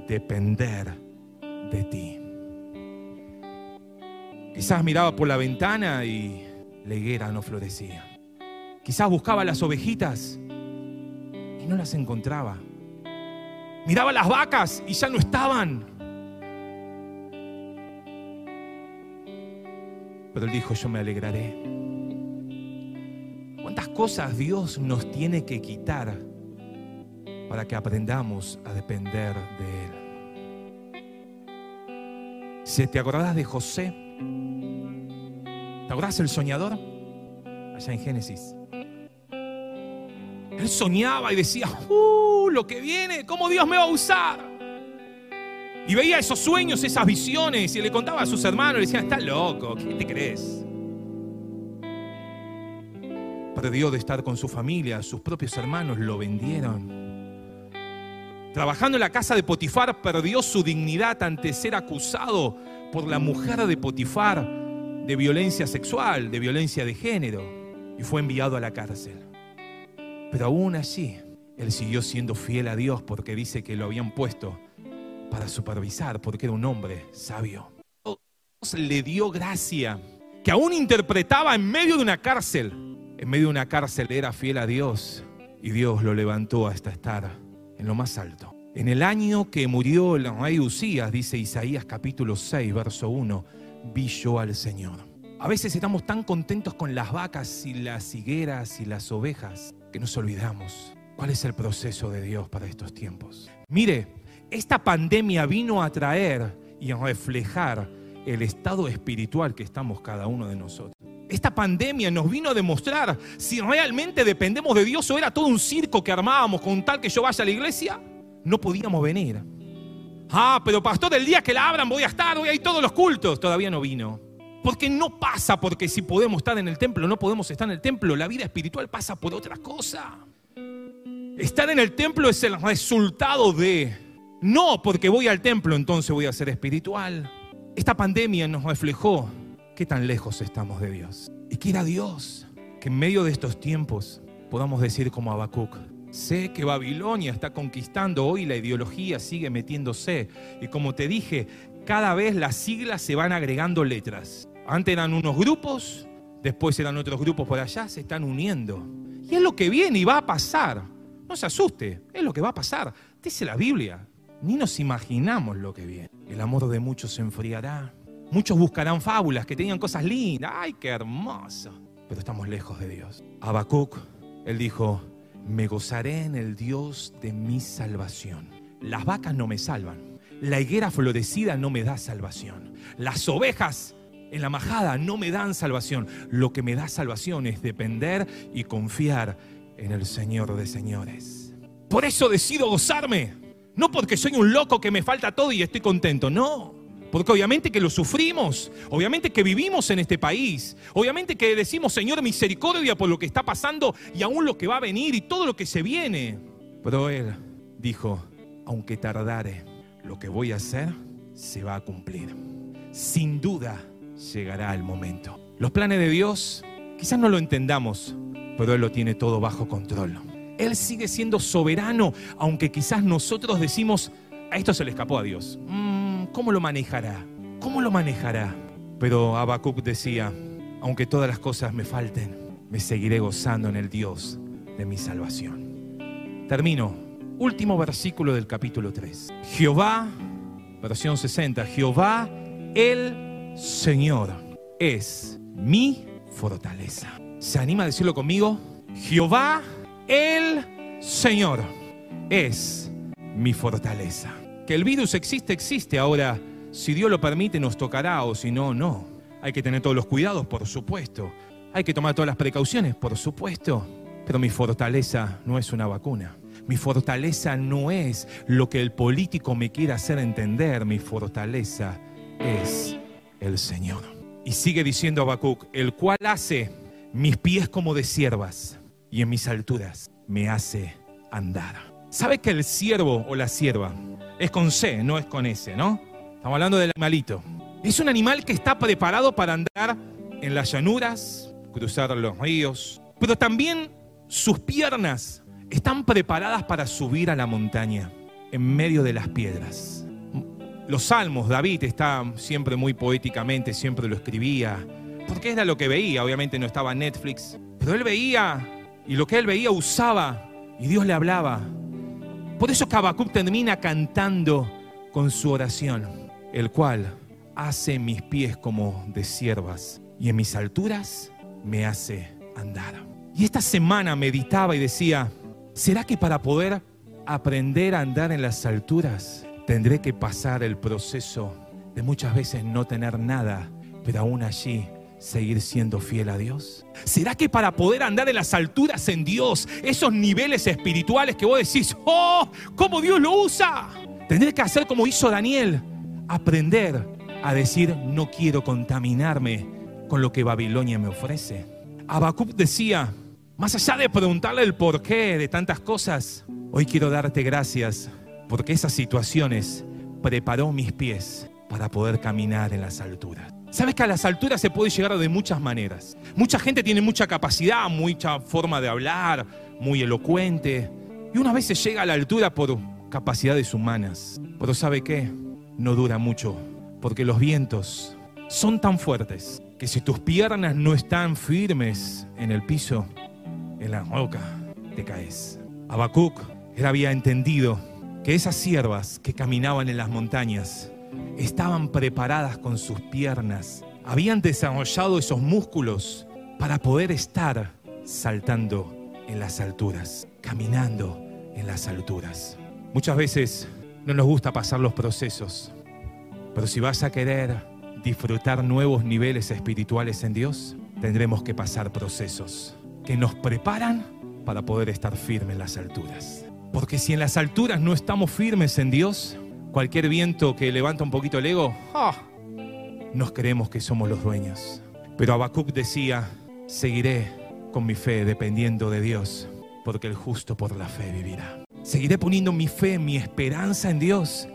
depender 0.09 0.93
de 1.71 1.85
ti. 1.85 2.21
Quizás 4.55 4.83
miraba 4.83 5.15
por 5.15 5.29
la 5.29 5.37
ventana 5.37 6.05
y 6.05 6.45
la 6.85 6.95
higuera 6.97 7.31
no 7.31 7.43
florecía. 7.43 8.19
Quizás 8.83 9.09
buscaba 9.09 9.45
las 9.45 9.63
ovejitas 9.63 10.37
y 10.37 11.65
no 11.69 11.77
las 11.77 11.95
encontraba. 11.95 12.59
Miraba 13.87 14.13
las 14.13 14.29
vacas 14.29 14.83
y 14.87 14.95
ya 14.95 15.09
no 15.09 15.19
estaban. 15.19 15.85
Pero 20.35 20.47
él 20.47 20.53
dijo, 20.53 20.75
yo 20.75 20.89
me 20.89 20.99
alegraré. 20.99 21.57
¿Cuántas 23.63 23.89
cosas 23.89 24.37
Dios 24.37 24.79
nos 24.79 25.09
tiene 25.13 25.45
que 25.45 25.61
quitar 25.61 26.28
para 27.49 27.67
que 27.67 27.75
aprendamos 27.75 28.59
a 28.65 28.73
depender 28.73 29.35
de 29.59 29.85
Él? 29.85 30.09
Si 32.65 32.87
te 32.87 32.99
acordás 32.99 33.35
de 33.35 33.45
José, 33.45 33.95
¿te 35.87 35.93
acordás 35.93 36.19
del 36.19 36.29
soñador? 36.29 36.79
Allá 37.75 37.93
en 37.93 38.01
Génesis. 38.01 38.55
Él 39.31 40.69
soñaba 40.69 41.33
y 41.33 41.37
decía, 41.37 41.69
¡uh! 41.89 42.51
Lo 42.51 42.67
que 42.67 42.81
viene, 42.81 43.25
¿cómo 43.25 43.49
Dios 43.49 43.67
me 43.67 43.77
va 43.77 43.85
a 43.85 43.87
usar? 43.87 44.41
Y 45.87 45.95
veía 45.95 46.19
esos 46.19 46.39
sueños, 46.39 46.85
esas 46.85 47.07
visiones, 47.07 47.75
y 47.75 47.81
le 47.81 47.91
contaba 47.91 48.21
a 48.21 48.27
sus 48.27 48.45
hermanos, 48.45 48.75
le 48.75 48.81
decían, 48.83 49.05
estás 49.05 49.23
loco, 49.23 49.75
¿qué 49.75 49.95
te 49.95 50.07
crees? 50.07 50.65
Perdió 53.55 53.91
de 53.91 53.97
estar 53.97 54.23
con 54.23 54.37
su 54.37 54.49
familia, 54.49 55.03
sus 55.03 55.23
propios 55.23 55.57
hermanos 55.57 55.99
lo 55.99 56.19
vendieron. 56.19 57.08
Trabajando 58.59 58.97
en 58.97 59.03
la 59.03 59.11
casa 59.11 59.37
de 59.37 59.45
Potifar, 59.45 60.03
perdió 60.03 60.43
su 60.43 60.65
dignidad 60.65 61.23
ante 61.23 61.53
ser 61.53 61.77
acusado 61.77 62.57
por 62.91 63.07
la 63.07 63.21
mujer 63.21 63.65
de 63.69 63.77
Potifar 63.77 64.45
de 65.07 65.15
violencia 65.15 65.65
sexual, 65.69 66.33
de 66.33 66.41
violencia 66.41 66.85
de 66.85 66.93
género, 66.93 67.41
y 67.97 68.03
fue 68.03 68.21
enviado 68.21 68.57
a 68.57 68.61
la 68.61 68.73
cárcel. 68.73 69.25
Pero 70.33 70.47
aún 70.47 70.75
así, 70.75 71.21
él 71.57 71.71
siguió 71.71 72.03
siendo 72.03 72.35
fiel 72.35 72.67
a 72.67 72.75
Dios 72.75 73.01
porque 73.01 73.37
dice 73.37 73.63
que 73.63 73.77
lo 73.77 73.85
habían 73.85 74.13
puesto 74.13 74.59
para 75.31 75.47
supervisar, 75.47 76.21
porque 76.21 76.47
era 76.47 76.53
un 76.53 76.65
hombre 76.65 77.07
sabio. 77.13 77.71
Dios 78.05 78.75
le 78.75 79.05
dio 79.05 79.31
gracia, 79.31 80.01
que 80.43 80.51
aún 80.51 80.73
interpretaba 80.73 81.55
en 81.55 81.71
medio 81.71 81.97
de 81.97 82.03
una 82.03 82.19
cárcel. 82.19 82.73
En 83.19 83.29
medio 83.29 83.45
de 83.45 83.51
una 83.51 83.69
cárcel 83.69 84.09
era 84.11 84.33
fiel 84.33 84.59
a 84.59 84.67
Dios 84.67 85.23
y 85.63 85.71
Dios 85.71 86.03
lo 86.03 86.13
levantó 86.13 86.67
hasta 86.67 86.91
estar 86.91 87.47
en 87.79 87.87
lo 87.87 87.95
más 87.95 88.19
alto. 88.19 88.55
En 88.75 88.89
el 88.89 89.03
año 89.03 89.51
que 89.51 89.67
murió 89.67 90.17
el 90.17 90.33
rey 90.39 90.61
Usías, 90.61 91.11
dice 91.11 91.39
Isaías 91.39 91.85
capítulo 91.85 92.37
6, 92.37 92.75
verso 92.75 93.09
1, 93.09 93.45
vi 93.95 94.09
yo 94.09 94.39
al 94.39 94.55
Señor. 94.55 95.09
A 95.41 95.49
veces 95.49 95.75
estamos 95.75 96.05
tan 96.05 96.23
contentos 96.23 96.75
con 96.75 96.95
las 96.95 97.13
vacas 97.13 97.65
y 97.65 97.75
las 97.75 98.15
higueras 98.15 98.81
y 98.81 98.85
las 98.85 99.11
ovejas 99.13 99.75
que 99.93 100.01
nos 100.01 100.17
olvidamos 100.17 100.95
cuál 101.19 101.31
es 101.31 101.45
el 101.45 101.53
proceso 101.53 102.11
de 102.11 102.23
Dios 102.23 102.49
para 102.49 102.67
estos 102.67 102.95
tiempos. 102.95 103.51
Mire, 103.69 104.07
esta 104.53 104.83
pandemia 104.85 105.47
vino 105.47 105.83
a 105.83 105.91
traer 105.91 106.57
y 106.81 106.93
a 106.93 106.97
reflejar 106.97 107.91
el 108.25 108.43
estado 108.43 108.87
espiritual 108.87 109.57
que 109.57 109.65
estamos 109.65 110.01
cada 110.01 110.29
uno 110.29 110.47
de 110.47 110.55
nosotros. 110.55 110.95
Esta 111.29 111.55
pandemia 111.55 112.11
nos 112.11 112.31
vino 112.31 112.51
a 112.51 112.55
demostrar 112.55 113.19
si 113.37 113.61
realmente 113.61 114.25
dependemos 114.25 114.75
de 114.75 114.85
Dios 114.85 115.11
o 115.11 115.19
era 115.19 115.31
todo 115.31 115.47
un 115.47 115.59
circo 115.59 116.03
que 116.03 116.13
armábamos 116.13 116.61
con 116.61 116.85
tal 116.85 117.01
que 117.01 117.09
yo 117.09 117.23
vaya 117.23 117.43
a 117.43 117.45
la 117.45 117.51
iglesia, 117.51 118.01
no 118.45 118.59
podíamos 118.59 119.03
venir. 119.03 119.43
Ah, 120.31 120.61
pero 120.65 120.83
pastor, 120.83 121.15
el 121.15 121.25
día 121.25 121.43
que 121.43 121.53
la 121.53 121.69
abran 121.69 121.89
voy 121.89 122.03
a 122.03 122.07
estar, 122.07 122.37
a 122.37 122.55
ir 122.55 122.63
todos 122.63 122.83
los 122.83 122.93
cultos. 122.93 123.41
Todavía 123.41 123.71
no 123.71 123.81
vino. 123.81 124.21
Porque 124.63 124.91
no 124.91 125.19
pasa 125.19 125.61
porque 125.61 125.89
si 125.89 126.03
podemos 126.03 126.39
estar 126.39 126.59
en 126.59 126.69
el 126.69 126.79
templo, 126.79 127.07
no 127.07 127.19
podemos 127.19 127.51
estar 127.51 127.67
en 127.69 127.73
el 127.73 127.81
templo. 127.81 128.17
La 128.17 128.29
vida 128.29 128.45
espiritual 128.45 128.89
pasa 128.89 129.17
por 129.17 129.33
otra 129.33 129.57
cosa. 129.57 130.19
Estar 131.39 131.71
en 131.71 131.79
el 131.79 131.93
templo 131.93 132.29
es 132.29 132.43
el 132.43 132.61
resultado 132.61 133.53
de, 133.53 133.97
no 134.43 134.83
porque 134.83 135.09
voy 135.09 135.29
al 135.29 135.41
templo 135.41 135.77
entonces 135.77 136.11
voy 136.11 136.27
a 136.27 136.33
ser 136.33 136.49
espiritual. 136.49 137.31
Esta 137.77 137.97
pandemia 137.97 138.49
nos 138.49 138.65
reflejó 138.65 139.31
qué 139.79 139.87
tan 139.87 140.09
lejos 140.09 140.41
estamos 140.41 140.81
de 140.81 140.91
Dios. 140.91 141.31
Y 141.49 141.57
quiera 141.57 141.85
Dios 141.85 142.49
que 142.81 142.89
en 142.89 142.99
medio 142.99 143.23
de 143.23 143.31
estos 143.31 143.61
tiempos 143.61 144.21
podamos 144.51 144.81
decir 144.81 145.13
como 145.13 145.31
Habacuc, 145.31 145.77
sé 146.11 146.53
que 146.53 146.65
Babilonia 146.65 147.31
está 147.31 147.53
conquistando, 147.53 148.27
hoy 148.27 148.45
la 148.45 148.57
ideología 148.57 149.21
sigue 149.21 149.51
metiéndose. 149.51 150.31
Y 150.61 150.67
como 150.67 150.97
te 150.97 151.07
dije, 151.07 151.47
cada 151.87 152.13
vez 152.17 152.35
las 152.35 152.57
siglas 152.57 153.03
se 153.03 153.15
van 153.15 153.31
agregando 153.31 153.85
letras. 153.85 154.49
Antes 154.67 154.95
eran 154.95 155.15
unos 155.15 155.37
grupos, 155.37 156.09
después 156.43 156.77
eran 156.81 156.97
otros 156.97 157.21
grupos 157.21 157.47
por 157.47 157.61
allá, 157.61 157.89
se 157.89 158.01
están 158.01 158.25
uniendo. 158.25 158.85
Y 159.31 159.37
es 159.37 159.41
lo 159.41 159.55
que 159.55 159.71
viene 159.71 160.01
y 160.01 160.05
va 160.05 160.19
a 160.19 160.27
pasar. 160.27 160.83
No 161.29 161.37
se 161.37 161.47
asuste, 161.47 162.03
es 162.13 162.25
lo 162.25 162.33
que 162.33 162.41
va 162.41 162.49
a 162.49 162.55
pasar. 162.55 162.93
Dice 163.23 163.45
la 163.45 163.55
Biblia, 163.55 164.09
ni 164.43 164.57
nos 164.57 164.81
imaginamos 164.81 165.57
lo 165.57 165.73
que 165.73 165.87
viene. 165.87 166.11
El 166.29 166.41
amor 166.41 166.69
de 166.69 166.81
muchos 166.81 167.13
se 167.13 167.23
enfriará. 167.23 167.95
Muchos 168.31 168.59
buscarán 168.59 169.01
fábulas 169.01 169.47
que 169.47 169.57
tengan 169.57 169.79
cosas 169.79 170.05
lindas. 170.05 170.53
¡Ay, 170.55 170.75
qué 170.75 170.89
hermoso! 170.89 171.73
Pero 172.09 172.21
estamos 172.21 172.47
lejos 172.47 172.79
de 172.79 172.89
Dios. 172.89 173.25
Habacuc, 173.41 173.97
él 174.45 174.59
dijo, 174.59 175.03
me 175.47 175.67
gozaré 175.67 176.25
en 176.25 176.35
el 176.35 176.55
Dios 176.55 177.15
de 177.23 177.33
mi 177.33 177.59
salvación. 177.61 178.51
Las 178.83 179.07
vacas 179.07 179.35
no 179.35 179.47
me 179.47 179.57
salvan. 179.57 180.19
La 180.43 180.61
higuera 180.61 180.91
florecida 180.91 181.57
no 181.57 181.71
me 181.71 181.85
da 181.85 181.97
salvación. 181.97 182.75
Las 182.99 183.29
ovejas 183.29 183.97
en 184.31 184.43
la 184.43 184.51
majada 184.51 184.99
no 184.99 185.17
me 185.17 185.31
dan 185.31 185.55
salvación. 185.55 186.07
Lo 186.31 186.53
que 186.53 186.63
me 186.63 186.75
da 186.75 186.87
salvación 186.89 187.47
es 187.47 187.63
depender 187.63 188.27
y 188.53 188.65
confiar 188.65 189.39
en 189.79 189.91
el 189.91 190.05
Señor 190.05 190.55
de 190.55 190.67
señores. 190.67 191.55
Por 191.89 192.05
eso 192.05 192.29
decido 192.29 192.69
gozarme. 192.69 193.35
No 193.75 193.91
porque 193.91 194.17
soy 194.17 194.35
un 194.35 194.53
loco 194.53 194.81
que 194.81 194.91
me 194.91 195.03
falta 195.03 195.33
todo 195.33 195.51
y 195.51 195.63
estoy 195.63 195.81
contento. 195.81 196.29
No. 196.29 196.78
Porque 197.11 197.33
obviamente 197.33 197.71
que 197.71 197.81
lo 197.81 197.91
sufrimos, 197.91 198.71
obviamente 198.91 199.31
que 199.31 199.43
vivimos 199.43 199.91
en 199.91 199.99
este 199.99 200.19
país, 200.19 200.77
obviamente 200.93 201.37
que 201.37 201.57
decimos, 201.57 201.93
Señor, 201.93 202.23
misericordia 202.23 202.97
por 202.97 203.09
lo 203.09 203.19
que 203.19 203.27
está 203.27 203.43
pasando 203.43 203.95
y 204.15 204.23
aún 204.23 204.45
lo 204.45 204.59
que 204.59 204.67
va 204.67 204.77
a 204.77 204.81
venir 204.81 205.15
y 205.15 205.23
todo 205.23 205.47
lo 205.47 205.57
que 205.57 205.67
se 205.67 205.83
viene. 205.83 206.39
Pero 206.83 207.09
Él 207.09 207.35
dijo, 207.79 208.23
aunque 208.67 208.97
tardare, 208.97 209.65
lo 210.05 210.19
que 210.19 210.29
voy 210.29 210.53
a 210.53 210.57
hacer 210.57 210.93
se 211.35 211.63
va 211.63 211.77
a 211.77 211.81
cumplir. 211.81 212.35
Sin 212.93 213.41
duda 213.41 213.83
llegará 214.33 214.75
el 214.75 214.83
momento. 214.83 215.41
Los 215.59 215.71
planes 215.71 215.99
de 215.99 216.09
Dios 216.09 216.65
quizás 216.99 217.19
no 217.19 217.29
lo 217.29 217.39
entendamos, 217.39 218.15
pero 218.57 218.75
Él 218.75 218.81
lo 218.81 218.91
tiene 218.91 219.15
todo 219.15 219.41
bajo 219.41 219.69
control. 219.69 220.19
Él 220.59 220.75
sigue 220.77 221.09
siendo 221.09 221.39
soberano, 221.39 222.13
aunque 222.37 222.71
quizás 222.71 223.03
nosotros 223.03 223.61
decimos, 223.61 224.11
a 224.51 224.57
esto 224.57 224.75
se 224.75 224.85
le 224.85 224.91
escapó 224.91 225.19
a 225.19 225.23
Dios. 225.23 225.59
Mm, 225.67 226.08
¿Cómo 226.33 226.53
lo 226.53 226.61
manejará? 226.61 227.25
¿Cómo 227.61 227.81
lo 227.81 227.91
manejará? 227.91 228.55
Pero 228.99 229.37
Habacuc 229.37 229.83
decía, 229.83 230.33
aunque 230.81 231.07
todas 231.07 231.29
las 231.29 231.39
cosas 231.39 231.73
me 231.73 231.85
falten, 231.85 232.37
me 232.71 232.81
seguiré 232.81 233.19
gozando 233.19 233.69
en 233.69 233.77
el 233.77 233.89
Dios 233.89 234.39
de 234.77 234.85
mi 234.85 234.97
salvación. 234.97 236.47
Termino. 236.49 237.09
Último 237.39 237.79
versículo 237.79 238.35
del 238.35 238.49
capítulo 238.49 238.93
3. 238.93 239.33
Jehová, 239.57 240.09
versión 240.83 241.17
60, 241.17 241.65
Jehová 241.67 242.29
el 242.75 243.55
Señor 243.57 244.35
es 244.81 245.39
mi 245.55 246.05
fortaleza. 246.33 247.21
¿Se 247.39 247.61
anima 247.61 247.85
a 247.85 247.87
decirlo 247.87 248.13
conmigo? 248.13 248.59
Jehová 248.95 249.63
el 250.09 250.99
Señor 251.01 251.61
es 252.29 252.91
mi 253.37 253.53
fortaleza. 253.53 254.35
Que 254.69 254.75
el 254.75 254.85
virus 254.85 255.15
existe, 255.15 255.55
existe. 255.55 255.99
Ahora, 255.99 256.39
si 256.73 256.93
Dios 256.93 257.11
lo 257.11 257.19
permite, 257.19 257.59
nos 257.59 257.79
tocará 257.79 258.23
o 258.25 258.35
si 258.35 258.51
no, 258.51 258.75
no. 258.75 259.09
Hay 259.41 259.51
que 259.51 259.63
tener 259.63 259.81
todos 259.81 259.97
los 259.97 260.05
cuidados, 260.05 260.47
por 260.47 260.67
supuesto. 260.67 261.33
Hay 261.73 261.85
que 261.85 261.95
tomar 261.95 262.15
todas 262.15 262.27
las 262.27 262.37
precauciones, 262.37 262.95
por 262.95 263.17
supuesto. 263.17 263.87
Pero 264.27 264.39
mi 264.39 264.51
fortaleza 264.51 265.41
no 265.47 265.59
es 265.59 265.73
una 265.73 265.87
vacuna. 265.87 266.37
Mi 266.67 266.77
fortaleza 266.77 267.57
no 267.57 267.91
es 267.91 268.29
lo 268.47 268.69
que 268.69 268.83
el 268.83 268.93
político 268.93 269.55
me 269.55 269.73
quiera 269.73 269.95
hacer 269.95 270.19
entender. 270.19 270.85
Mi 270.85 270.99
fortaleza 270.99 271.99
es 272.39 272.95
el 273.41 273.57
Señor. 273.57 274.03
Y 274.45 274.53
sigue 274.53 274.85
diciendo 274.85 275.23
Habacuc, 275.23 275.65
el 275.73 275.95
cual 275.95 276.19
hace 276.27 276.71
mis 277.15 277.39
pies 277.39 277.71
como 277.71 277.95
de 277.95 278.05
siervas 278.05 278.79
y 279.11 279.23
en 279.23 279.31
mis 279.31 279.49
alturas 279.49 280.11
me 280.27 280.51
hace 280.51 280.95
andar. 281.33 281.88
¿Sabe 282.11 282.39
que 282.39 282.51
el 282.51 282.65
siervo 282.65 283.27
o 283.29 283.35
la 283.35 283.49
sierva 283.49 283.93
es 284.39 284.51
con 284.51 284.71
C, 284.71 285.05
no 285.05 285.19
es 285.19 285.27
con 285.27 285.45
S, 285.45 285.77
no? 285.77 286.01
Estamos 286.37 286.55
hablando 286.55 286.79
del 286.79 286.91
animalito. 286.97 287.43
Es 287.85 288.01
un 288.01 288.09
animal 288.09 288.47
que 288.47 288.55
está 288.55 288.79
preparado 288.79 289.35
para 289.35 289.53
andar 289.53 289.97
en 290.41 290.55
las 290.55 290.73
llanuras, 290.73 291.53
cruzar 291.73 292.17
los 292.17 292.39
ríos, 292.39 293.03
pero 293.21 293.37
también 293.37 293.91
sus 294.27 294.59
piernas 294.59 295.45
están 295.69 296.07
preparadas 296.07 296.65
para 296.65 296.87
subir 296.87 297.31
a 297.31 297.37
la 297.37 297.47
montaña 297.47 298.11
en 298.53 298.63
medio 298.63 299.03
de 299.03 299.13
las 299.13 299.29
piedras. 299.29 300.07
Los 300.89 301.05
salmos, 301.05 301.51
David 301.51 301.85
está 301.85 302.25
siempre 302.37 302.77
muy 302.77 302.95
poéticamente, 302.95 303.75
siempre 303.75 304.09
lo 304.09 304.17
escribía, 304.17 304.79
porque 305.29 305.51
era 305.51 305.67
lo 305.67 305.77
que 305.77 305.89
veía, 305.89 306.25
obviamente 306.25 306.59
no 306.59 306.65
estaba 306.65 306.95
Netflix, 306.95 307.59
pero 307.79 307.93
él 307.93 308.03
veía 308.03 308.67
y 309.07 309.15
lo 309.15 309.27
que 309.27 309.37
él 309.37 309.47
veía 309.47 309.71
usaba 309.71 310.49
y 310.81 310.87
Dios 310.87 311.05
le 311.05 311.13
hablaba. 311.13 311.61
Por 312.59 312.73
eso 312.73 312.89
Habacuc 312.91 313.33
termina 313.33 313.77
cantando 313.77 314.69
con 315.13 315.31
su 315.31 315.51
oración, 315.53 316.31
el 316.53 316.71
cual 316.71 317.17
hace 317.55 317.99
mis 317.99 318.21
pies 318.23 318.57
como 318.57 319.05
de 319.15 319.23
siervas 319.23 320.01
y 320.19 320.29
en 320.29 320.37
mis 320.37 320.57
alturas 320.57 321.31
me 321.65 321.87
hace 321.87 322.37
andar. 322.57 323.07
Y 323.35 323.45
esta 323.45 323.61
semana 323.61 324.17
meditaba 324.17 324.75
y 324.75 324.81
decía, 324.81 325.31
¿Será 325.73 326.03
que 326.03 326.17
para 326.17 326.43
poder 326.43 326.83
aprender 327.27 327.95
a 327.95 328.01
andar 328.01 328.33
en 328.33 328.43
las 328.43 328.67
alturas 328.67 329.47
tendré 329.65 330.01
que 330.01 330.13
pasar 330.13 330.65
el 330.65 330.77
proceso 330.77 331.55
de 331.95 332.03
muchas 332.03 332.35
veces 332.35 332.65
no 332.65 332.87
tener 332.87 333.21
nada, 333.21 333.71
pero 334.05 334.21
aún 334.21 334.43
allí 334.43 334.89
seguir 335.19 335.61
siendo 335.61 336.01
fiel 336.01 336.29
a 336.29 336.39
Dios? 336.39 336.87
¿Será 337.05 337.35
que 337.35 337.49
para 337.49 337.75
poder 337.77 338.03
andar 338.03 338.29
en 338.29 338.37
las 338.37 338.55
alturas 338.55 339.09
en 339.09 339.25
Dios, 339.25 339.69
esos 339.83 340.13
niveles 340.13 340.67
espirituales 340.67 341.37
que 341.37 341.47
vos 341.47 341.59
decís, 341.59 341.97
oh, 342.05 342.51
cómo 342.77 343.01
Dios 343.01 343.21
lo 343.21 343.43
usa? 343.43 343.89
Tendré 344.29 344.53
que 344.53 344.63
hacer 344.63 344.87
como 344.87 345.07
hizo 345.07 345.31
Daniel, 345.31 345.83
aprender 346.29 347.07
a 347.43 347.55
decir, 347.55 347.97
no 347.97 348.31
quiero 348.31 348.63
contaminarme 348.63 349.67
con 350.09 350.23
lo 350.23 350.33
que 350.33 350.45
Babilonia 350.45 350.99
me 350.99 351.09
ofrece. 351.09 351.67
Habacuc 352.07 352.55
decía, 352.55 353.13
más 353.57 353.75
allá 353.75 353.97
de 353.97 354.09
preguntarle 354.09 354.63
el 354.63 354.75
porqué 354.75 355.39
de 355.39 355.49
tantas 355.49 355.81
cosas, 355.81 356.45
hoy 356.73 356.87
quiero 356.87 357.11
darte 357.11 357.43
gracias 357.43 358.11
porque 358.49 358.73
esas 358.73 358.93
situaciones 358.93 359.85
preparó 360.23 360.73
mis 360.73 360.93
pies 360.93 361.49
para 361.69 361.91
poder 361.91 362.21
caminar 362.21 362.73
en 362.73 362.81
las 362.81 363.01
alturas. 363.01 363.58
Sabes 363.71 363.95
que 363.95 364.03
a 364.03 364.07
las 364.07 364.25
alturas 364.25 364.61
se 364.61 364.71
puede 364.71 364.91
llegar 364.91 365.17
de 365.19 365.29
muchas 365.29 365.61
maneras. 365.61 366.17
Mucha 366.35 366.59
gente 366.59 366.83
tiene 366.83 367.01
mucha 367.01 367.27
capacidad, 367.27 367.89
mucha 367.89 368.41
forma 368.41 368.81
de 368.81 368.89
hablar, 368.89 369.47
muy 369.81 370.03
elocuente. 370.03 370.91
Y 371.35 371.39
una 371.39 371.53
vez 371.53 371.67
se 371.67 371.75
llega 371.75 372.03
a 372.03 372.07
la 372.07 372.15
altura 372.15 372.55
por 372.55 372.79
capacidades 373.11 373.75
humanas. 373.75 374.41
Pero 374.59 374.75
¿sabe 374.75 375.03
qué? 375.03 375.31
No 375.77 375.95
dura 375.95 376.19
mucho, 376.19 376.57
porque 377.01 377.25
los 377.25 377.39
vientos 377.39 378.17
son 378.49 378.81
tan 378.81 378.99
fuertes 378.99 379.63
que 379.79 379.87
si 379.87 380.01
tus 380.01 380.19
piernas 380.19 380.75
no 380.75 380.95
están 380.95 381.37
firmes 381.37 382.27
en 382.39 382.51
el 382.51 382.65
piso, 382.65 383.07
en 383.79 383.91
la 383.91 384.03
roca 384.03 384.41
te 384.97 385.05
caes. 385.05 385.61
Habacuc 385.89 386.41
él 386.79 386.87
había 386.87 387.11
entendido 387.11 387.79
que 388.23 388.35
esas 388.35 388.55
siervas 388.55 389.19
que 389.19 389.35
caminaban 389.35 389.89
en 389.89 389.97
las 389.97 390.09
montañas 390.09 390.93
estaban 391.37 391.89
preparadas 391.89 392.59
con 392.59 392.79
sus 392.79 393.01
piernas, 393.01 393.85
habían 394.05 394.41
desarrollado 394.41 395.19
esos 395.19 395.41
músculos 395.41 396.27
para 396.59 396.79
poder 396.79 397.13
estar 397.13 397.73
saltando 398.05 398.95
en 399.29 399.39
las 399.39 399.61
alturas, 399.61 400.27
caminando 400.41 401.21
en 401.55 401.67
las 401.67 401.89
alturas. 401.89 402.57
Muchas 402.95 403.17
veces 403.17 403.69
no 404.07 404.15
nos 404.15 404.27
gusta 404.27 404.53
pasar 404.53 404.81
los 404.81 404.95
procesos, 404.95 405.73
pero 406.55 406.67
si 406.67 406.81
vas 406.81 407.03
a 407.03 407.13
querer 407.13 407.67
disfrutar 408.03 408.65
nuevos 408.65 409.05
niveles 409.05 409.51
espirituales 409.51 410.25
en 410.25 410.33
Dios, 410.33 410.77
tendremos 411.01 411.43
que 411.43 411.55
pasar 411.55 411.93
procesos 411.93 412.75
que 413.05 413.17
nos 413.17 413.35
preparan 413.35 414.05
para 414.45 414.63
poder 414.63 414.89
estar 414.89 415.17
firmes 415.17 415.53
en 415.53 415.59
las 415.59 415.77
alturas. 415.77 416.45
Porque 416.73 416.99
si 416.99 417.13
en 417.13 417.19
las 417.19 417.37
alturas 417.37 417.81
no 417.81 417.93
estamos 417.93 418.31
firmes 418.31 418.79
en 418.79 418.91
Dios, 418.91 419.39
cualquier 419.73 420.09
viento 420.09 420.57
que 420.57 420.73
levanta 420.73 421.05
un 421.05 421.11
poquito 421.11 421.39
el 421.39 421.47
ego, 421.47 421.77
¡ah! 421.95 422.15
nos 423.15 423.33
creemos 423.33 423.69
que 423.71 423.81
somos 423.81 424.09
los 424.09 424.23
dueños. 424.23 424.83
Pero 425.17 425.35
Habacuc 425.35 425.73
decía, 425.73 426.29
seguiré 426.67 427.29
con 427.73 427.87
mi 427.87 427.95
fe 427.95 428.25
dependiendo 428.25 428.91
de 428.91 429.01
Dios, 429.01 429.49
porque 429.85 430.07
el 430.07 430.15
justo 430.15 430.57
por 430.57 430.77
la 430.77 430.87
fe 430.87 431.11
vivirá. 431.13 431.65
Seguiré 431.83 432.19
poniendo 432.19 432.53
mi 432.53 432.69
fe, 432.69 432.99
mi 432.99 433.17
esperanza 433.17 433.91
en 433.91 433.99
Dios, 433.99 434.49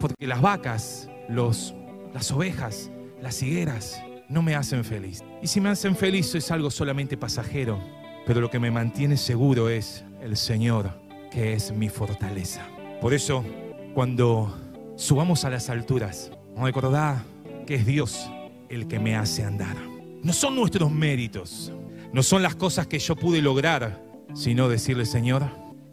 porque 0.00 0.26
las 0.26 0.40
vacas, 0.40 1.08
los, 1.28 1.74
las 2.12 2.30
ovejas, 2.32 2.90
las 3.20 3.42
higueras, 3.42 4.02
no 4.28 4.42
me 4.42 4.54
hacen 4.54 4.84
feliz. 4.84 5.22
Y 5.42 5.46
si 5.46 5.60
me 5.60 5.68
hacen 5.68 5.94
feliz 5.94 6.34
es 6.34 6.50
algo 6.50 6.70
solamente 6.70 7.16
pasajero, 7.16 7.78
pero 8.26 8.40
lo 8.40 8.50
que 8.50 8.58
me 8.58 8.70
mantiene 8.70 9.16
seguro 9.16 9.68
es 9.68 10.04
el 10.22 10.36
Señor, 10.36 10.90
que 11.30 11.52
es 11.52 11.72
mi 11.72 11.88
fortaleza. 11.88 12.66
Por 13.00 13.14
eso, 13.14 13.44
cuando 13.94 14.54
subamos 14.96 15.44
a 15.44 15.50
las 15.50 15.68
alturas, 15.70 16.30
recordad 16.56 17.22
que 17.66 17.74
es 17.74 17.86
Dios 17.86 18.30
el 18.68 18.88
que 18.88 18.98
me 18.98 19.16
hace 19.16 19.44
andar. 19.44 19.76
No 20.22 20.32
son 20.32 20.54
nuestros 20.56 20.90
méritos, 20.90 21.72
no 22.12 22.22
son 22.22 22.42
las 22.42 22.54
cosas 22.54 22.86
que 22.86 22.98
yo 22.98 23.16
pude 23.16 23.42
lograr, 23.42 24.02
sino 24.34 24.68
decirle, 24.68 25.04
Señor, 25.04 25.44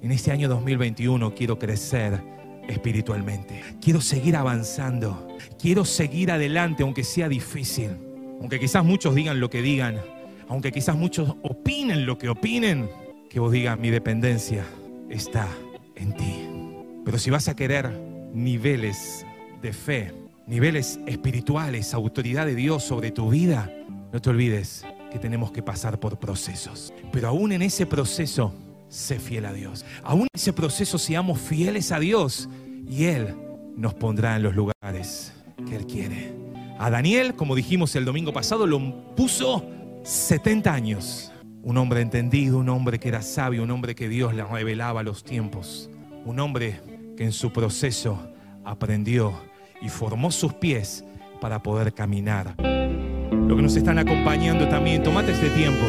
en 0.02 0.12
este 0.12 0.32
año 0.32 0.48
2021 0.48 1.36
quiero 1.36 1.60
crecer 1.60 2.22
espiritualmente. 2.70 3.64
Quiero 3.82 4.00
seguir 4.00 4.36
avanzando. 4.36 5.28
Quiero 5.60 5.84
seguir 5.84 6.32
adelante 6.32 6.84
aunque 6.84 7.04
sea 7.04 7.28
difícil. 7.28 7.98
Aunque 8.40 8.60
quizás 8.60 8.86
muchos 8.86 9.16
digan 9.16 9.40
lo 9.40 9.50
que 9.50 9.62
digan. 9.62 10.00
Aunque 10.48 10.72
quizás 10.72 10.96
muchos 10.96 11.36
opinen 11.42 12.06
lo 12.06 12.18
que 12.18 12.30
opinen. 12.30 12.90
Que 13.30 13.40
vos 13.40 13.52
digas, 13.52 13.78
mi 13.78 13.90
dependencia 13.90 14.66
está 15.10 15.48
en 15.96 16.16
ti. 16.16 16.49
Pero 17.10 17.18
si 17.18 17.32
vas 17.32 17.48
a 17.48 17.56
querer 17.56 17.90
niveles 18.36 19.26
de 19.64 19.74
fe, 19.74 20.14
niveles 20.46 21.00
espirituales, 21.08 21.96
autoridad 21.96 22.46
de 22.46 22.54
Dios 22.54 22.84
sobre 22.84 23.10
tu 23.10 23.32
vida, 23.32 23.74
no 24.14 24.22
te 24.22 24.30
olvides 24.30 24.86
que 25.12 25.18
tenemos 25.18 25.52
que 25.52 25.64
pasar 25.64 26.00
por 26.00 26.20
procesos. 26.20 26.94
Pero 27.12 27.30
aún 27.30 27.52
en 27.52 27.64
ese 27.64 27.88
proceso, 27.88 28.54
sé 28.90 29.18
fiel 29.18 29.48
a 29.48 29.54
Dios. 29.54 29.86
Aún 30.04 30.28
en 30.32 30.40
ese 30.40 30.54
proceso, 30.54 31.00
seamos 31.00 31.42
fieles 31.42 31.92
a 31.92 32.00
Dios 32.00 32.48
y 32.88 33.06
Él 33.06 33.34
nos 33.76 33.96
pondrá 33.96 34.36
en 34.36 34.44
los 34.44 34.56
lugares 34.56 35.34
que 35.68 35.78
Él 35.78 35.88
quiere. 35.88 36.32
A 36.78 36.92
Daniel, 36.92 37.34
como 37.34 37.56
dijimos 37.56 37.96
el 37.96 38.06
domingo 38.06 38.34
pasado, 38.34 38.68
lo 38.68 39.16
puso 39.16 39.68
70 40.04 40.72
años. 40.72 41.32
Un 41.64 41.78
hombre 41.78 42.02
entendido, 42.02 42.60
un 42.60 42.70
hombre 42.70 43.00
que 43.00 43.10
era 43.10 43.24
sabio, 43.24 43.64
un 43.64 43.72
hombre 43.72 43.96
que 43.96 44.08
Dios 44.10 44.36
le 44.36 44.44
revelaba 44.44 45.02
los 45.02 45.24
tiempos. 45.24 45.90
Un 46.24 46.40
hombre 46.40 46.80
que 47.20 47.26
en 47.26 47.34
su 47.34 47.52
proceso 47.52 48.18
aprendió 48.64 49.34
y 49.82 49.90
formó 49.90 50.32
sus 50.32 50.54
pies 50.54 51.04
para 51.42 51.62
poder 51.62 51.94
caminar. 51.94 52.56
Lo 52.58 53.58
que 53.58 53.62
nos 53.62 53.76
están 53.76 54.00
acompañando 54.00 54.70
también, 54.70 55.04
tomate 55.04 55.34
este 55.34 55.50
tiempo. 55.50 55.86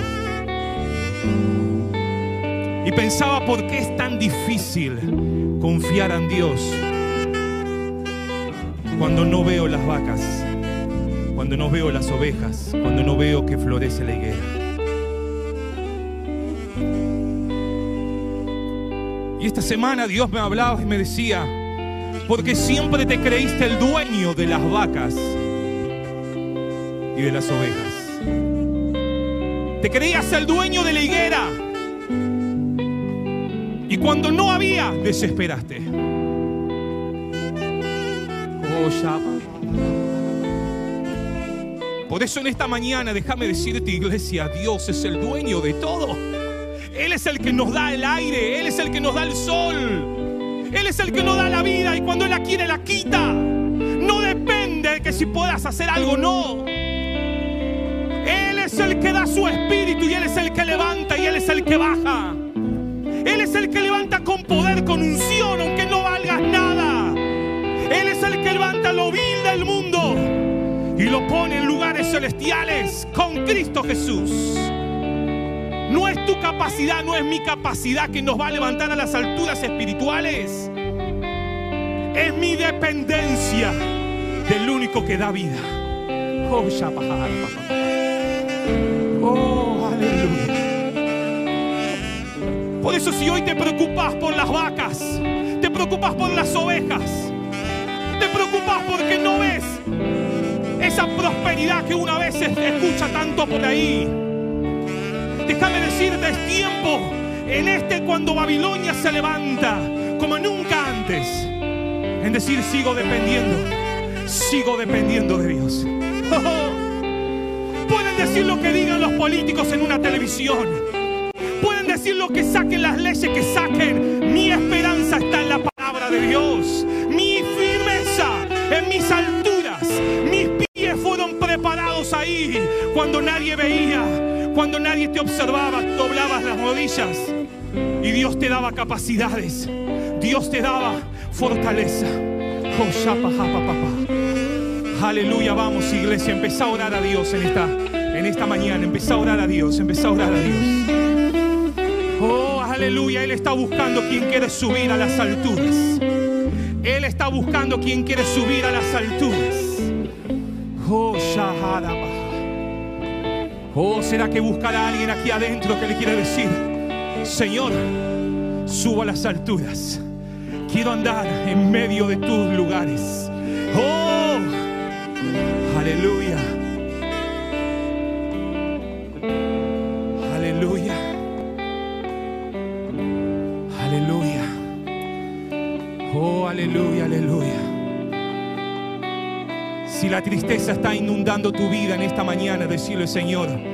Y 2.84 2.90
pensaba 2.90 3.46
por 3.46 3.64
qué 3.68 3.78
es 3.78 3.96
tan 3.96 4.18
difícil 4.18 5.58
confiar 5.60 6.10
en 6.10 6.28
Dios 6.28 6.60
cuando 8.98 9.24
no 9.24 9.44
veo 9.44 9.68
las 9.68 9.86
vacas, 9.86 10.44
cuando 11.36 11.56
no 11.56 11.70
veo 11.70 11.92
las 11.92 12.10
ovejas, 12.10 12.70
cuando 12.72 13.04
no 13.04 13.16
veo 13.16 13.46
que 13.46 13.56
florece 13.56 14.02
la 14.02 14.16
higuera. 14.16 14.59
Y 19.40 19.46
esta 19.46 19.62
semana 19.62 20.06
Dios 20.06 20.28
me 20.30 20.38
hablaba 20.38 20.82
y 20.82 20.84
me 20.84 20.98
decía, 20.98 21.46
porque 22.28 22.54
siempre 22.54 23.06
te 23.06 23.18
creíste 23.18 23.64
el 23.64 23.78
dueño 23.78 24.34
de 24.34 24.46
las 24.46 24.70
vacas 24.70 25.14
y 27.16 27.22
de 27.22 27.32
las 27.32 27.50
ovejas. 27.50 28.10
Te 29.80 29.90
creías 29.90 30.30
el 30.32 30.46
dueño 30.46 30.84
de 30.84 30.92
la 30.92 31.02
higuera. 31.02 31.48
Y 33.88 33.96
cuando 33.96 34.30
no 34.30 34.52
había, 34.52 34.92
desesperaste. 34.92 35.80
Oh, 38.76 38.90
Por 42.10 42.22
eso 42.22 42.40
en 42.40 42.46
esta 42.46 42.68
mañana 42.68 43.14
déjame 43.14 43.48
decirte, 43.48 43.90
iglesia, 43.90 44.48
Dios 44.48 44.86
es 44.90 45.02
el 45.04 45.18
dueño 45.18 45.62
de 45.62 45.72
todo. 45.74 46.29
Él 47.00 47.14
es 47.14 47.24
el 47.24 47.38
que 47.38 47.50
nos 47.50 47.72
da 47.72 47.94
el 47.94 48.04
aire, 48.04 48.60
Él 48.60 48.66
es 48.66 48.78
el 48.78 48.90
que 48.90 49.00
nos 49.00 49.14
da 49.14 49.22
el 49.22 49.34
sol. 49.34 50.68
Él 50.70 50.86
es 50.86 51.00
el 51.00 51.12
que 51.12 51.22
nos 51.22 51.34
da 51.34 51.48
la 51.48 51.62
vida 51.62 51.96
y 51.96 52.02
cuando 52.02 52.26
Él 52.26 52.30
la 52.30 52.42
quiere 52.42 52.66
la 52.66 52.84
quita. 52.84 53.32
No 53.32 54.20
depende 54.20 54.90
de 54.90 55.00
que 55.00 55.10
si 55.10 55.24
puedas 55.24 55.64
hacer 55.64 55.88
algo, 55.88 56.18
no. 56.18 56.66
Él 56.66 58.58
es 58.58 58.78
el 58.78 59.00
que 59.00 59.14
da 59.14 59.26
su 59.26 59.48
espíritu 59.48 60.04
y 60.04 60.12
Él 60.12 60.24
es 60.24 60.36
el 60.36 60.52
que 60.52 60.62
levanta 60.62 61.16
y 61.16 61.24
Él 61.24 61.36
es 61.36 61.48
el 61.48 61.64
que 61.64 61.78
baja. 61.78 62.34
Él 63.04 63.40
es 63.40 63.54
el 63.54 63.70
que 63.70 63.80
levanta 63.80 64.20
con 64.20 64.42
poder, 64.42 64.84
con 64.84 65.00
unción, 65.00 65.58
aunque 65.58 65.86
no 65.86 66.02
valgas 66.02 66.42
nada. 66.42 67.14
Él 67.16 68.08
es 68.08 68.22
el 68.22 68.42
que 68.42 68.52
levanta 68.52 68.92
lo 68.92 69.10
vil 69.10 69.42
del 69.42 69.64
mundo 69.64 70.16
y 70.98 71.04
lo 71.04 71.26
pone 71.28 71.60
en 71.60 71.64
lugares 71.64 72.10
celestiales 72.10 73.08
con 73.14 73.46
Cristo 73.46 73.82
Jesús. 73.82 74.58
No 75.90 76.06
es 76.06 76.24
tu 76.24 76.40
capacidad, 76.40 77.02
no 77.04 77.16
es 77.16 77.24
mi 77.24 77.40
capacidad 77.40 78.08
que 78.08 78.22
nos 78.22 78.38
va 78.40 78.46
a 78.46 78.50
levantar 78.52 78.92
a 78.92 78.96
las 78.96 79.12
alturas 79.12 79.60
espirituales. 79.60 80.70
Es 82.14 82.32
mi 82.34 82.54
dependencia 82.54 83.72
del 84.48 84.70
único 84.70 85.04
que 85.04 85.16
da 85.16 85.32
vida. 85.32 85.58
Oh, 86.48 86.64
oh 89.22 89.90
aleluya. 89.92 90.90
Por 92.80 92.94
eso 92.94 93.12
si 93.12 93.28
hoy 93.28 93.42
te 93.42 93.56
preocupas 93.56 94.14
por 94.14 94.36
las 94.36 94.48
vacas, 94.48 94.98
te 95.60 95.70
preocupas 95.70 96.14
por 96.14 96.30
las 96.30 96.54
ovejas, 96.54 97.32
te 98.20 98.28
preocupas 98.28 98.84
porque 98.88 99.18
no 99.18 99.40
ves 99.40 99.64
esa 100.80 101.08
prosperidad 101.08 101.84
que 101.84 101.96
una 101.96 102.16
vez 102.18 102.36
se 102.36 102.44
escucha 102.44 103.08
tanto 103.12 103.44
por 103.44 103.64
ahí 103.64 104.29
Déjame 105.50 105.80
decirte, 105.80 106.28
es 106.28 106.46
tiempo 106.46 107.10
en 107.48 107.66
este 107.66 108.04
cuando 108.04 108.36
Babilonia 108.36 108.94
se 108.94 109.10
levanta 109.10 109.80
como 110.20 110.38
nunca 110.38 110.86
antes. 110.86 111.26
En 111.26 112.32
decir, 112.32 112.62
sigo 112.62 112.94
dependiendo, 112.94 113.58
sigo 114.28 114.76
dependiendo 114.76 115.38
de 115.38 115.48
Dios. 115.48 115.84
Pueden 117.88 118.16
decir 118.16 118.46
lo 118.46 118.60
que 118.60 118.72
digan 118.72 119.00
los 119.00 119.12
políticos 119.14 119.72
en 119.72 119.82
una 119.82 120.00
televisión. 120.00 120.68
Pueden 121.60 121.88
decir 121.88 122.14
lo 122.14 122.28
que 122.28 122.44
saquen 122.44 122.82
las 122.82 122.96
leyes 122.98 123.28
que 123.28 123.42
saquen. 123.42 124.32
Mi 124.32 124.52
esperanza 124.52 125.16
está 125.16 125.42
en 125.42 125.48
la 125.48 125.58
palabra 125.58 126.10
de 126.10 126.28
Dios. 126.28 126.86
Mi 127.08 127.42
firmeza 127.58 128.46
en 128.70 128.88
mis 128.88 129.10
alturas. 129.10 129.82
Mis 130.30 130.48
pies 130.72 130.94
fueron 131.02 131.40
preparados 131.40 132.12
ahí 132.12 132.56
cuando 132.94 133.20
nadie 133.20 133.56
veía 133.56 134.19
cuando 134.54 134.80
nadie 134.80 135.08
te 135.08 135.20
observaba, 135.20 135.82
doblabas 135.82 136.42
las 136.42 136.60
rodillas 136.60 137.16
y 138.02 138.10
Dios 138.10 138.38
te 138.38 138.48
daba 138.48 138.72
capacidades. 138.72 139.68
Dios 140.20 140.50
te 140.50 140.60
daba 140.60 140.94
fortaleza. 141.32 142.06
Aleluya, 145.02 145.54
vamos 145.54 145.92
iglesia, 145.92 146.34
empezá 146.34 146.64
a 146.64 146.68
orar 146.68 146.94
a 146.94 147.00
Dios 147.00 147.32
en 147.32 147.42
esta, 147.42 147.64
en 148.18 148.26
esta 148.26 148.46
mañana, 148.46 148.84
empezá 148.84 149.14
a 149.14 149.16
orar 149.18 149.40
a 149.40 149.46
Dios, 149.46 149.78
empezá 149.78 150.08
a 150.08 150.10
orar 150.12 150.32
a 150.32 150.38
Dios. 150.38 150.90
Oh, 152.20 152.60
aleluya, 152.60 153.24
Él 153.24 153.30
está 153.30 153.52
buscando 153.52 154.02
quien 154.08 154.24
quiere 154.28 154.50
subir 154.50 154.90
a 154.90 154.96
las 154.96 155.18
alturas. 155.18 156.00
Él 156.82 157.04
está 157.04 157.28
buscando 157.28 157.80
quien 157.80 158.04
quiere 158.04 158.24
subir 158.24 158.64
a 158.64 158.72
las 158.72 158.94
alturas. 158.94 159.54
Oh, 160.88 161.16
Shahadaba. 161.16 162.19
Oh, 163.82 164.02
¿será 164.02 164.28
que 164.28 164.40
buscará 164.40 164.80
a 164.80 164.88
alguien 164.88 165.08
aquí 165.08 165.30
adentro 165.30 165.80
que 165.80 165.86
le 165.86 165.96
quiere 165.96 166.14
decir, 166.14 166.50
Señor, 167.22 167.72
subo 168.66 169.00
a 169.00 169.06
las 169.06 169.24
alturas? 169.24 169.98
Quiero 170.70 170.92
andar 170.92 171.26
en 171.48 171.70
medio 171.70 172.06
de 172.06 172.16
tus 172.16 172.52
lugares. 172.52 173.30
Oh, 173.74 174.38
aleluya. 175.78 176.36
Aleluya. 180.34 180.94
Aleluya. 183.80 184.42
Oh, 186.14 186.46
aleluya, 186.46 187.06
aleluya. 187.06 187.60
Si 189.86 190.10
la 190.10 190.20
tristeza 190.20 190.72
está 190.72 190.94
inundando 190.94 191.50
tu 191.50 191.70
vida 191.70 191.94
en 191.94 192.02
esta 192.02 192.22
mañana, 192.24 192.66
decirle, 192.66 193.06
Señor, 193.06 193.69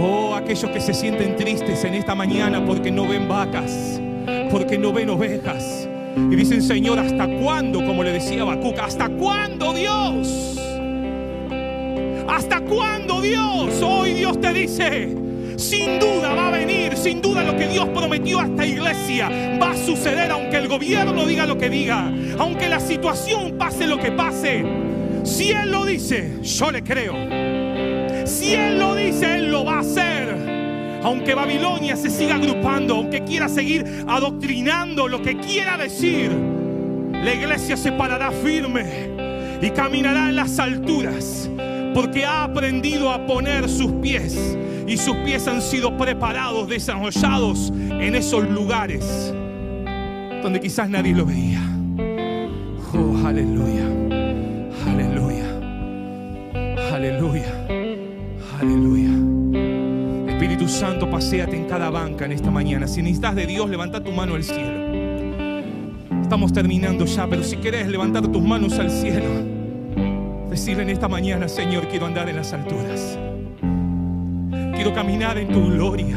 Oh, 0.00 0.34
aquellos 0.34 0.70
que 0.70 0.80
se 0.80 0.92
sienten 0.92 1.36
tristes 1.36 1.84
en 1.84 1.94
esta 1.94 2.14
mañana 2.14 2.64
porque 2.64 2.90
no 2.90 3.08
ven 3.08 3.28
vacas, 3.28 4.00
porque 4.50 4.76
no 4.76 4.92
ven 4.92 5.10
ovejas. 5.10 5.88
Y 6.16 6.36
dicen, 6.36 6.62
Señor, 6.62 6.98
¿hasta 6.98 7.26
cuándo? 7.26 7.84
Como 7.84 8.02
le 8.02 8.12
decía 8.12 8.44
Bacuca, 8.44 8.84
¿hasta 8.84 9.08
cuándo 9.08 9.72
Dios? 9.72 10.60
¿Hasta 12.28 12.60
cuándo 12.60 13.20
Dios? 13.20 13.82
Hoy 13.82 14.12
Dios 14.14 14.40
te 14.40 14.52
dice, 14.52 15.16
sin 15.56 15.98
duda 15.98 16.34
va 16.34 16.48
a 16.48 16.50
venir, 16.50 16.96
sin 16.96 17.22
duda 17.22 17.42
lo 17.42 17.56
que 17.56 17.68
Dios 17.68 17.88
prometió 17.88 18.40
a 18.40 18.46
esta 18.46 18.66
iglesia 18.66 19.30
va 19.60 19.70
a 19.70 19.76
suceder 19.76 20.30
aunque 20.30 20.56
el 20.56 20.68
gobierno 20.68 21.26
diga 21.26 21.46
lo 21.46 21.56
que 21.56 21.70
diga, 21.70 22.12
aunque 22.38 22.68
la 22.68 22.80
situación 22.80 23.56
pase 23.56 23.86
lo 23.86 23.98
que 23.98 24.12
pase. 24.12 24.93
Si 25.24 25.50
Él 25.50 25.72
lo 25.72 25.84
dice, 25.84 26.38
yo 26.42 26.70
le 26.70 26.82
creo. 26.82 27.14
Si 28.26 28.54
Él 28.54 28.78
lo 28.78 28.94
dice, 28.94 29.36
Él 29.36 29.50
lo 29.50 29.64
va 29.64 29.78
a 29.78 29.80
hacer. 29.80 31.00
Aunque 31.02 31.34
Babilonia 31.34 31.96
se 31.96 32.08
siga 32.08 32.36
agrupando, 32.36 32.94
aunque 32.94 33.24
quiera 33.24 33.48
seguir 33.48 33.84
adoctrinando 34.06 35.08
lo 35.08 35.20
que 35.20 35.36
quiera 35.38 35.76
decir, 35.76 36.30
la 36.30 37.34
iglesia 37.34 37.76
se 37.76 37.92
parará 37.92 38.30
firme 38.30 39.10
y 39.60 39.70
caminará 39.70 40.28
en 40.28 40.36
las 40.36 40.58
alturas 40.58 41.50
porque 41.94 42.24
ha 42.24 42.44
aprendido 42.44 43.10
a 43.10 43.26
poner 43.26 43.68
sus 43.68 43.92
pies 43.92 44.56
y 44.86 44.96
sus 44.96 45.16
pies 45.18 45.46
han 45.48 45.62
sido 45.62 45.96
preparados, 45.96 46.68
desarrollados 46.68 47.72
en 47.76 48.14
esos 48.14 48.48
lugares 48.50 49.32
donde 50.42 50.60
quizás 50.60 50.90
nadie 50.90 51.14
lo 51.14 51.24
veía. 51.24 51.62
Oh, 52.92 53.26
aleluya, 53.26 53.88
aleluya, 58.60 59.10
Espíritu 60.32 60.68
Santo, 60.68 61.10
paséate 61.10 61.56
en 61.56 61.64
cada 61.64 61.90
banca 61.90 62.24
en 62.24 62.32
esta 62.32 62.50
mañana. 62.50 62.86
Si 62.86 63.02
necesitas 63.02 63.34
de 63.34 63.46
Dios, 63.46 63.68
levanta 63.70 64.02
tu 64.02 64.12
mano 64.12 64.34
al 64.34 64.44
cielo. 64.44 64.84
Estamos 66.22 66.52
terminando 66.52 67.04
ya, 67.04 67.26
pero 67.26 67.42
si 67.42 67.56
querés 67.58 67.86
levantar 67.86 68.26
tus 68.26 68.42
manos 68.42 68.78
al 68.78 68.90
cielo, 68.90 69.28
decirle 70.50 70.82
en 70.82 70.90
esta 70.90 71.06
mañana, 71.06 71.48
Señor, 71.48 71.86
quiero 71.88 72.06
andar 72.06 72.28
en 72.28 72.36
las 72.36 72.52
alturas. 72.52 73.18
Quiero 74.74 74.92
caminar 74.94 75.38
en 75.38 75.48
tu 75.48 75.66
gloria. 75.66 76.16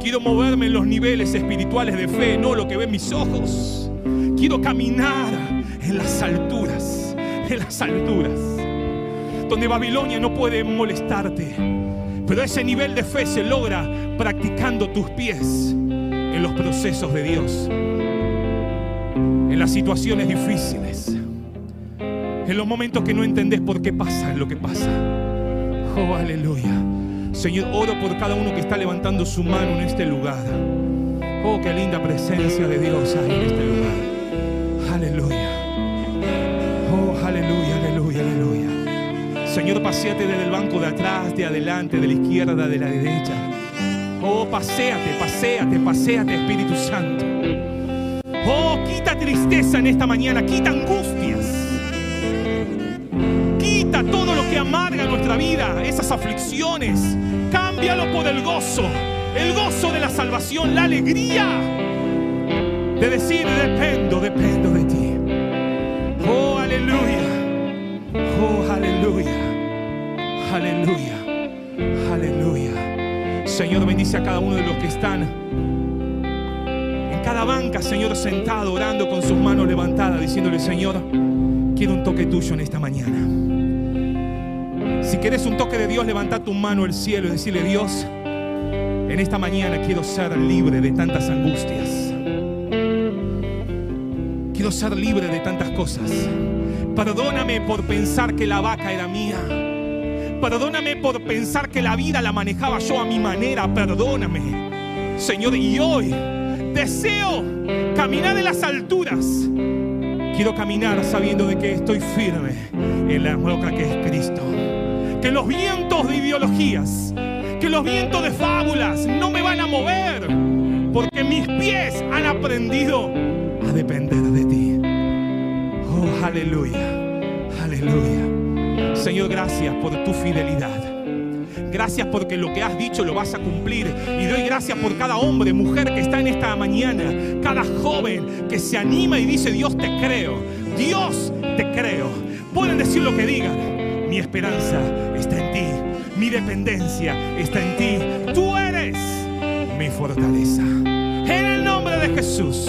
Quiero 0.00 0.20
moverme 0.20 0.66
en 0.66 0.72
los 0.72 0.86
niveles 0.86 1.32
espirituales 1.32 1.96
de 1.96 2.08
fe, 2.08 2.36
no 2.36 2.54
lo 2.54 2.66
que 2.66 2.76
ven 2.76 2.90
mis 2.90 3.12
ojos. 3.12 3.90
Quiero 4.36 4.60
caminar 4.60 5.32
en 5.80 5.96
las 5.96 6.20
alturas, 6.20 7.14
en 7.16 7.58
las 7.58 7.80
alturas, 7.80 8.38
donde 9.52 9.68
Babilonia 9.68 10.18
no 10.18 10.32
puede 10.32 10.64
molestarte. 10.64 11.54
Pero 12.26 12.42
ese 12.42 12.64
nivel 12.64 12.94
de 12.94 13.04
fe 13.04 13.26
se 13.26 13.44
logra 13.44 13.86
practicando 14.16 14.88
tus 14.88 15.10
pies 15.10 15.72
en 15.74 16.42
los 16.42 16.52
procesos 16.52 17.12
de 17.12 17.22
Dios, 17.22 17.68
en 17.70 19.58
las 19.58 19.70
situaciones 19.70 20.26
difíciles, 20.26 21.14
en 21.98 22.56
los 22.56 22.66
momentos 22.66 23.04
que 23.04 23.12
no 23.12 23.24
entendés 23.24 23.60
por 23.60 23.82
qué 23.82 23.92
pasa 23.92 24.32
lo 24.32 24.48
que 24.48 24.56
pasa. 24.56 24.88
Oh, 25.98 26.14
aleluya. 26.14 26.72
Señor, 27.32 27.68
oro 27.74 28.00
por 28.00 28.16
cada 28.16 28.34
uno 28.34 28.54
que 28.54 28.60
está 28.60 28.78
levantando 28.78 29.26
su 29.26 29.42
mano 29.44 29.72
en 29.72 29.82
este 29.82 30.06
lugar. 30.06 30.42
Oh, 31.44 31.60
qué 31.62 31.74
linda 31.74 32.02
presencia 32.02 32.66
de 32.66 32.78
Dios 32.78 33.14
hay 33.16 33.30
en 33.30 33.42
este 33.42 33.66
lugar. 33.66 34.94
Aleluya. 34.94 35.41
Señor, 39.62 39.80
paséate 39.80 40.26
desde 40.26 40.42
el 40.42 40.50
banco 40.50 40.80
de 40.80 40.88
atrás, 40.88 41.36
de 41.36 41.44
adelante, 41.44 42.00
de 42.00 42.08
la 42.08 42.12
izquierda, 42.14 42.66
de 42.66 42.78
la 42.78 42.86
derecha. 42.86 43.32
Oh, 44.20 44.44
paséate, 44.44 45.14
paséate, 45.20 45.78
paséate, 45.78 46.34
Espíritu 46.34 46.74
Santo. 46.74 47.24
Oh, 48.44 48.76
quita 48.84 49.16
tristeza 49.16 49.78
en 49.78 49.86
esta 49.86 50.04
mañana, 50.04 50.44
quita 50.44 50.70
angustias 50.70 51.62
todo 54.10 54.34
lo 54.34 54.42
que 54.50 54.58
amarga 54.58 55.04
nuestra 55.04 55.36
vida, 55.36 55.80
esas 55.84 56.10
aflicciones. 56.10 57.00
Cámbialo 57.52 58.10
por 58.10 58.26
el 58.26 58.42
gozo, 58.42 58.82
el 59.36 59.52
gozo 59.54 59.92
de 59.92 60.00
la 60.00 60.10
salvación, 60.10 60.74
la 60.74 60.84
alegría 60.84 61.46
de 62.98 63.10
decir, 63.10 63.46
dependo, 63.46 64.18
dependo 64.18 64.70
de 64.70 64.84
ti. 64.86 66.26
Oh, 66.28 66.58
aleluya. 66.58 67.21
Aleluya. 70.52 71.16
Aleluya. 72.12 73.46
Señor, 73.46 73.86
bendice 73.86 74.18
a 74.18 74.22
cada 74.22 74.38
uno 74.38 74.56
de 74.56 74.62
los 74.62 74.76
que 74.76 74.86
están 74.86 75.22
en 75.22 77.20
cada 77.24 77.44
banca, 77.44 77.80
Señor, 77.80 78.14
sentado, 78.14 78.74
orando 78.74 79.08
con 79.08 79.22
sus 79.22 79.38
manos 79.38 79.66
levantadas, 79.66 80.20
diciéndole, 80.20 80.58
Señor, 80.58 80.96
quiero 81.74 81.94
un 81.94 82.02
toque 82.04 82.26
tuyo 82.26 82.52
en 82.52 82.60
esta 82.60 82.78
mañana. 82.78 83.16
Si 85.02 85.16
quieres 85.16 85.46
un 85.46 85.56
toque 85.56 85.78
de 85.78 85.86
Dios, 85.86 86.04
levanta 86.04 86.38
tu 86.44 86.52
mano 86.52 86.84
al 86.84 86.92
cielo 86.92 87.28
y 87.28 87.30
decirle, 87.30 87.62
Dios, 87.62 88.06
en 88.12 89.18
esta 89.18 89.38
mañana 89.38 89.80
quiero 89.80 90.04
ser 90.04 90.36
libre 90.36 90.82
de 90.82 90.92
tantas 90.92 91.30
angustias. 91.30 92.12
Quiero 94.52 94.70
ser 94.70 94.98
libre 94.98 95.28
de 95.28 95.40
tantas 95.40 95.70
cosas. 95.70 96.10
Perdóname 96.94 97.62
por 97.62 97.82
pensar 97.84 98.34
que 98.34 98.46
la 98.46 98.60
vaca 98.60 98.92
era 98.92 99.08
mía. 99.08 99.61
Perdóname 100.42 100.96
por 100.96 101.22
pensar 101.22 101.70
que 101.70 101.80
la 101.80 101.94
vida 101.94 102.20
la 102.20 102.32
manejaba 102.32 102.80
yo 102.80 103.00
a 103.00 103.04
mi 103.04 103.20
manera. 103.20 103.72
Perdóname. 103.72 105.16
Señor, 105.16 105.54
y 105.54 105.78
hoy 105.78 106.12
deseo 106.74 107.44
caminar 107.94 108.36
en 108.36 108.44
las 108.44 108.64
alturas. 108.64 109.24
Quiero 110.34 110.52
caminar 110.56 111.04
sabiendo 111.04 111.46
de 111.46 111.56
que 111.56 111.74
estoy 111.74 112.00
firme 112.00 112.50
en 112.72 113.22
la 113.22 113.34
roca 113.34 113.70
que 113.70 113.88
es 113.88 114.06
Cristo 114.08 114.42
que 115.22 115.30
los 115.30 115.46
vientos 115.46 116.08
de 116.08 116.16
ideologías, 116.16 117.14
que 117.60 117.68
los 117.70 117.84
vientos 117.84 118.24
de 118.24 118.32
fábulas 118.32 119.06
no 119.06 119.30
me 119.30 119.40
van 119.40 119.60
a 119.60 119.68
mover, 119.68 120.26
porque 120.92 121.22
mis 121.22 121.46
pies 121.46 122.02
han 122.12 122.26
aprendido 122.26 123.08
a 123.62 123.72
depender 123.72 124.20
de 124.20 124.44
ti. 124.44 124.80
Oh, 125.88 126.24
aleluya, 126.26 127.30
aleluya. 127.62 128.41
Señor, 129.02 129.28
gracias 129.28 129.74
por 129.82 130.04
tu 130.04 130.12
fidelidad. 130.12 130.80
Gracias 131.72 132.06
porque 132.06 132.36
lo 132.36 132.52
que 132.54 132.62
has 132.62 132.78
dicho 132.78 133.02
lo 133.04 133.14
vas 133.14 133.34
a 133.34 133.40
cumplir. 133.40 133.92
Y 134.20 134.26
doy 134.26 134.42
gracias 134.42 134.78
por 134.78 134.96
cada 134.96 135.16
hombre, 135.16 135.52
mujer 135.52 135.92
que 135.92 135.98
está 135.98 136.20
en 136.20 136.28
esta 136.28 136.54
mañana. 136.54 137.04
Cada 137.42 137.64
joven 137.82 138.46
que 138.48 138.60
se 138.60 138.78
anima 138.78 139.18
y 139.18 139.24
dice, 139.24 139.50
Dios 139.50 139.76
te 139.76 139.88
creo. 139.98 140.36
Dios 140.78 141.32
te 141.56 141.72
creo. 141.72 142.10
Pueden 142.54 142.78
decir 142.78 143.02
lo 143.02 143.16
que 143.16 143.26
digan. 143.26 144.08
Mi 144.08 144.18
esperanza 144.18 144.80
está 145.16 145.36
en 145.36 145.52
ti. 145.52 146.18
Mi 146.20 146.30
dependencia 146.30 147.16
está 147.36 147.60
en 147.60 147.76
ti. 147.76 148.32
Tú 148.32 148.56
eres 148.56 148.96
mi 149.78 149.88
fortaleza. 149.88 150.62
En 150.62 151.44
el 151.44 151.64
nombre 151.64 151.96
de 151.96 152.14
Jesús. 152.14 152.68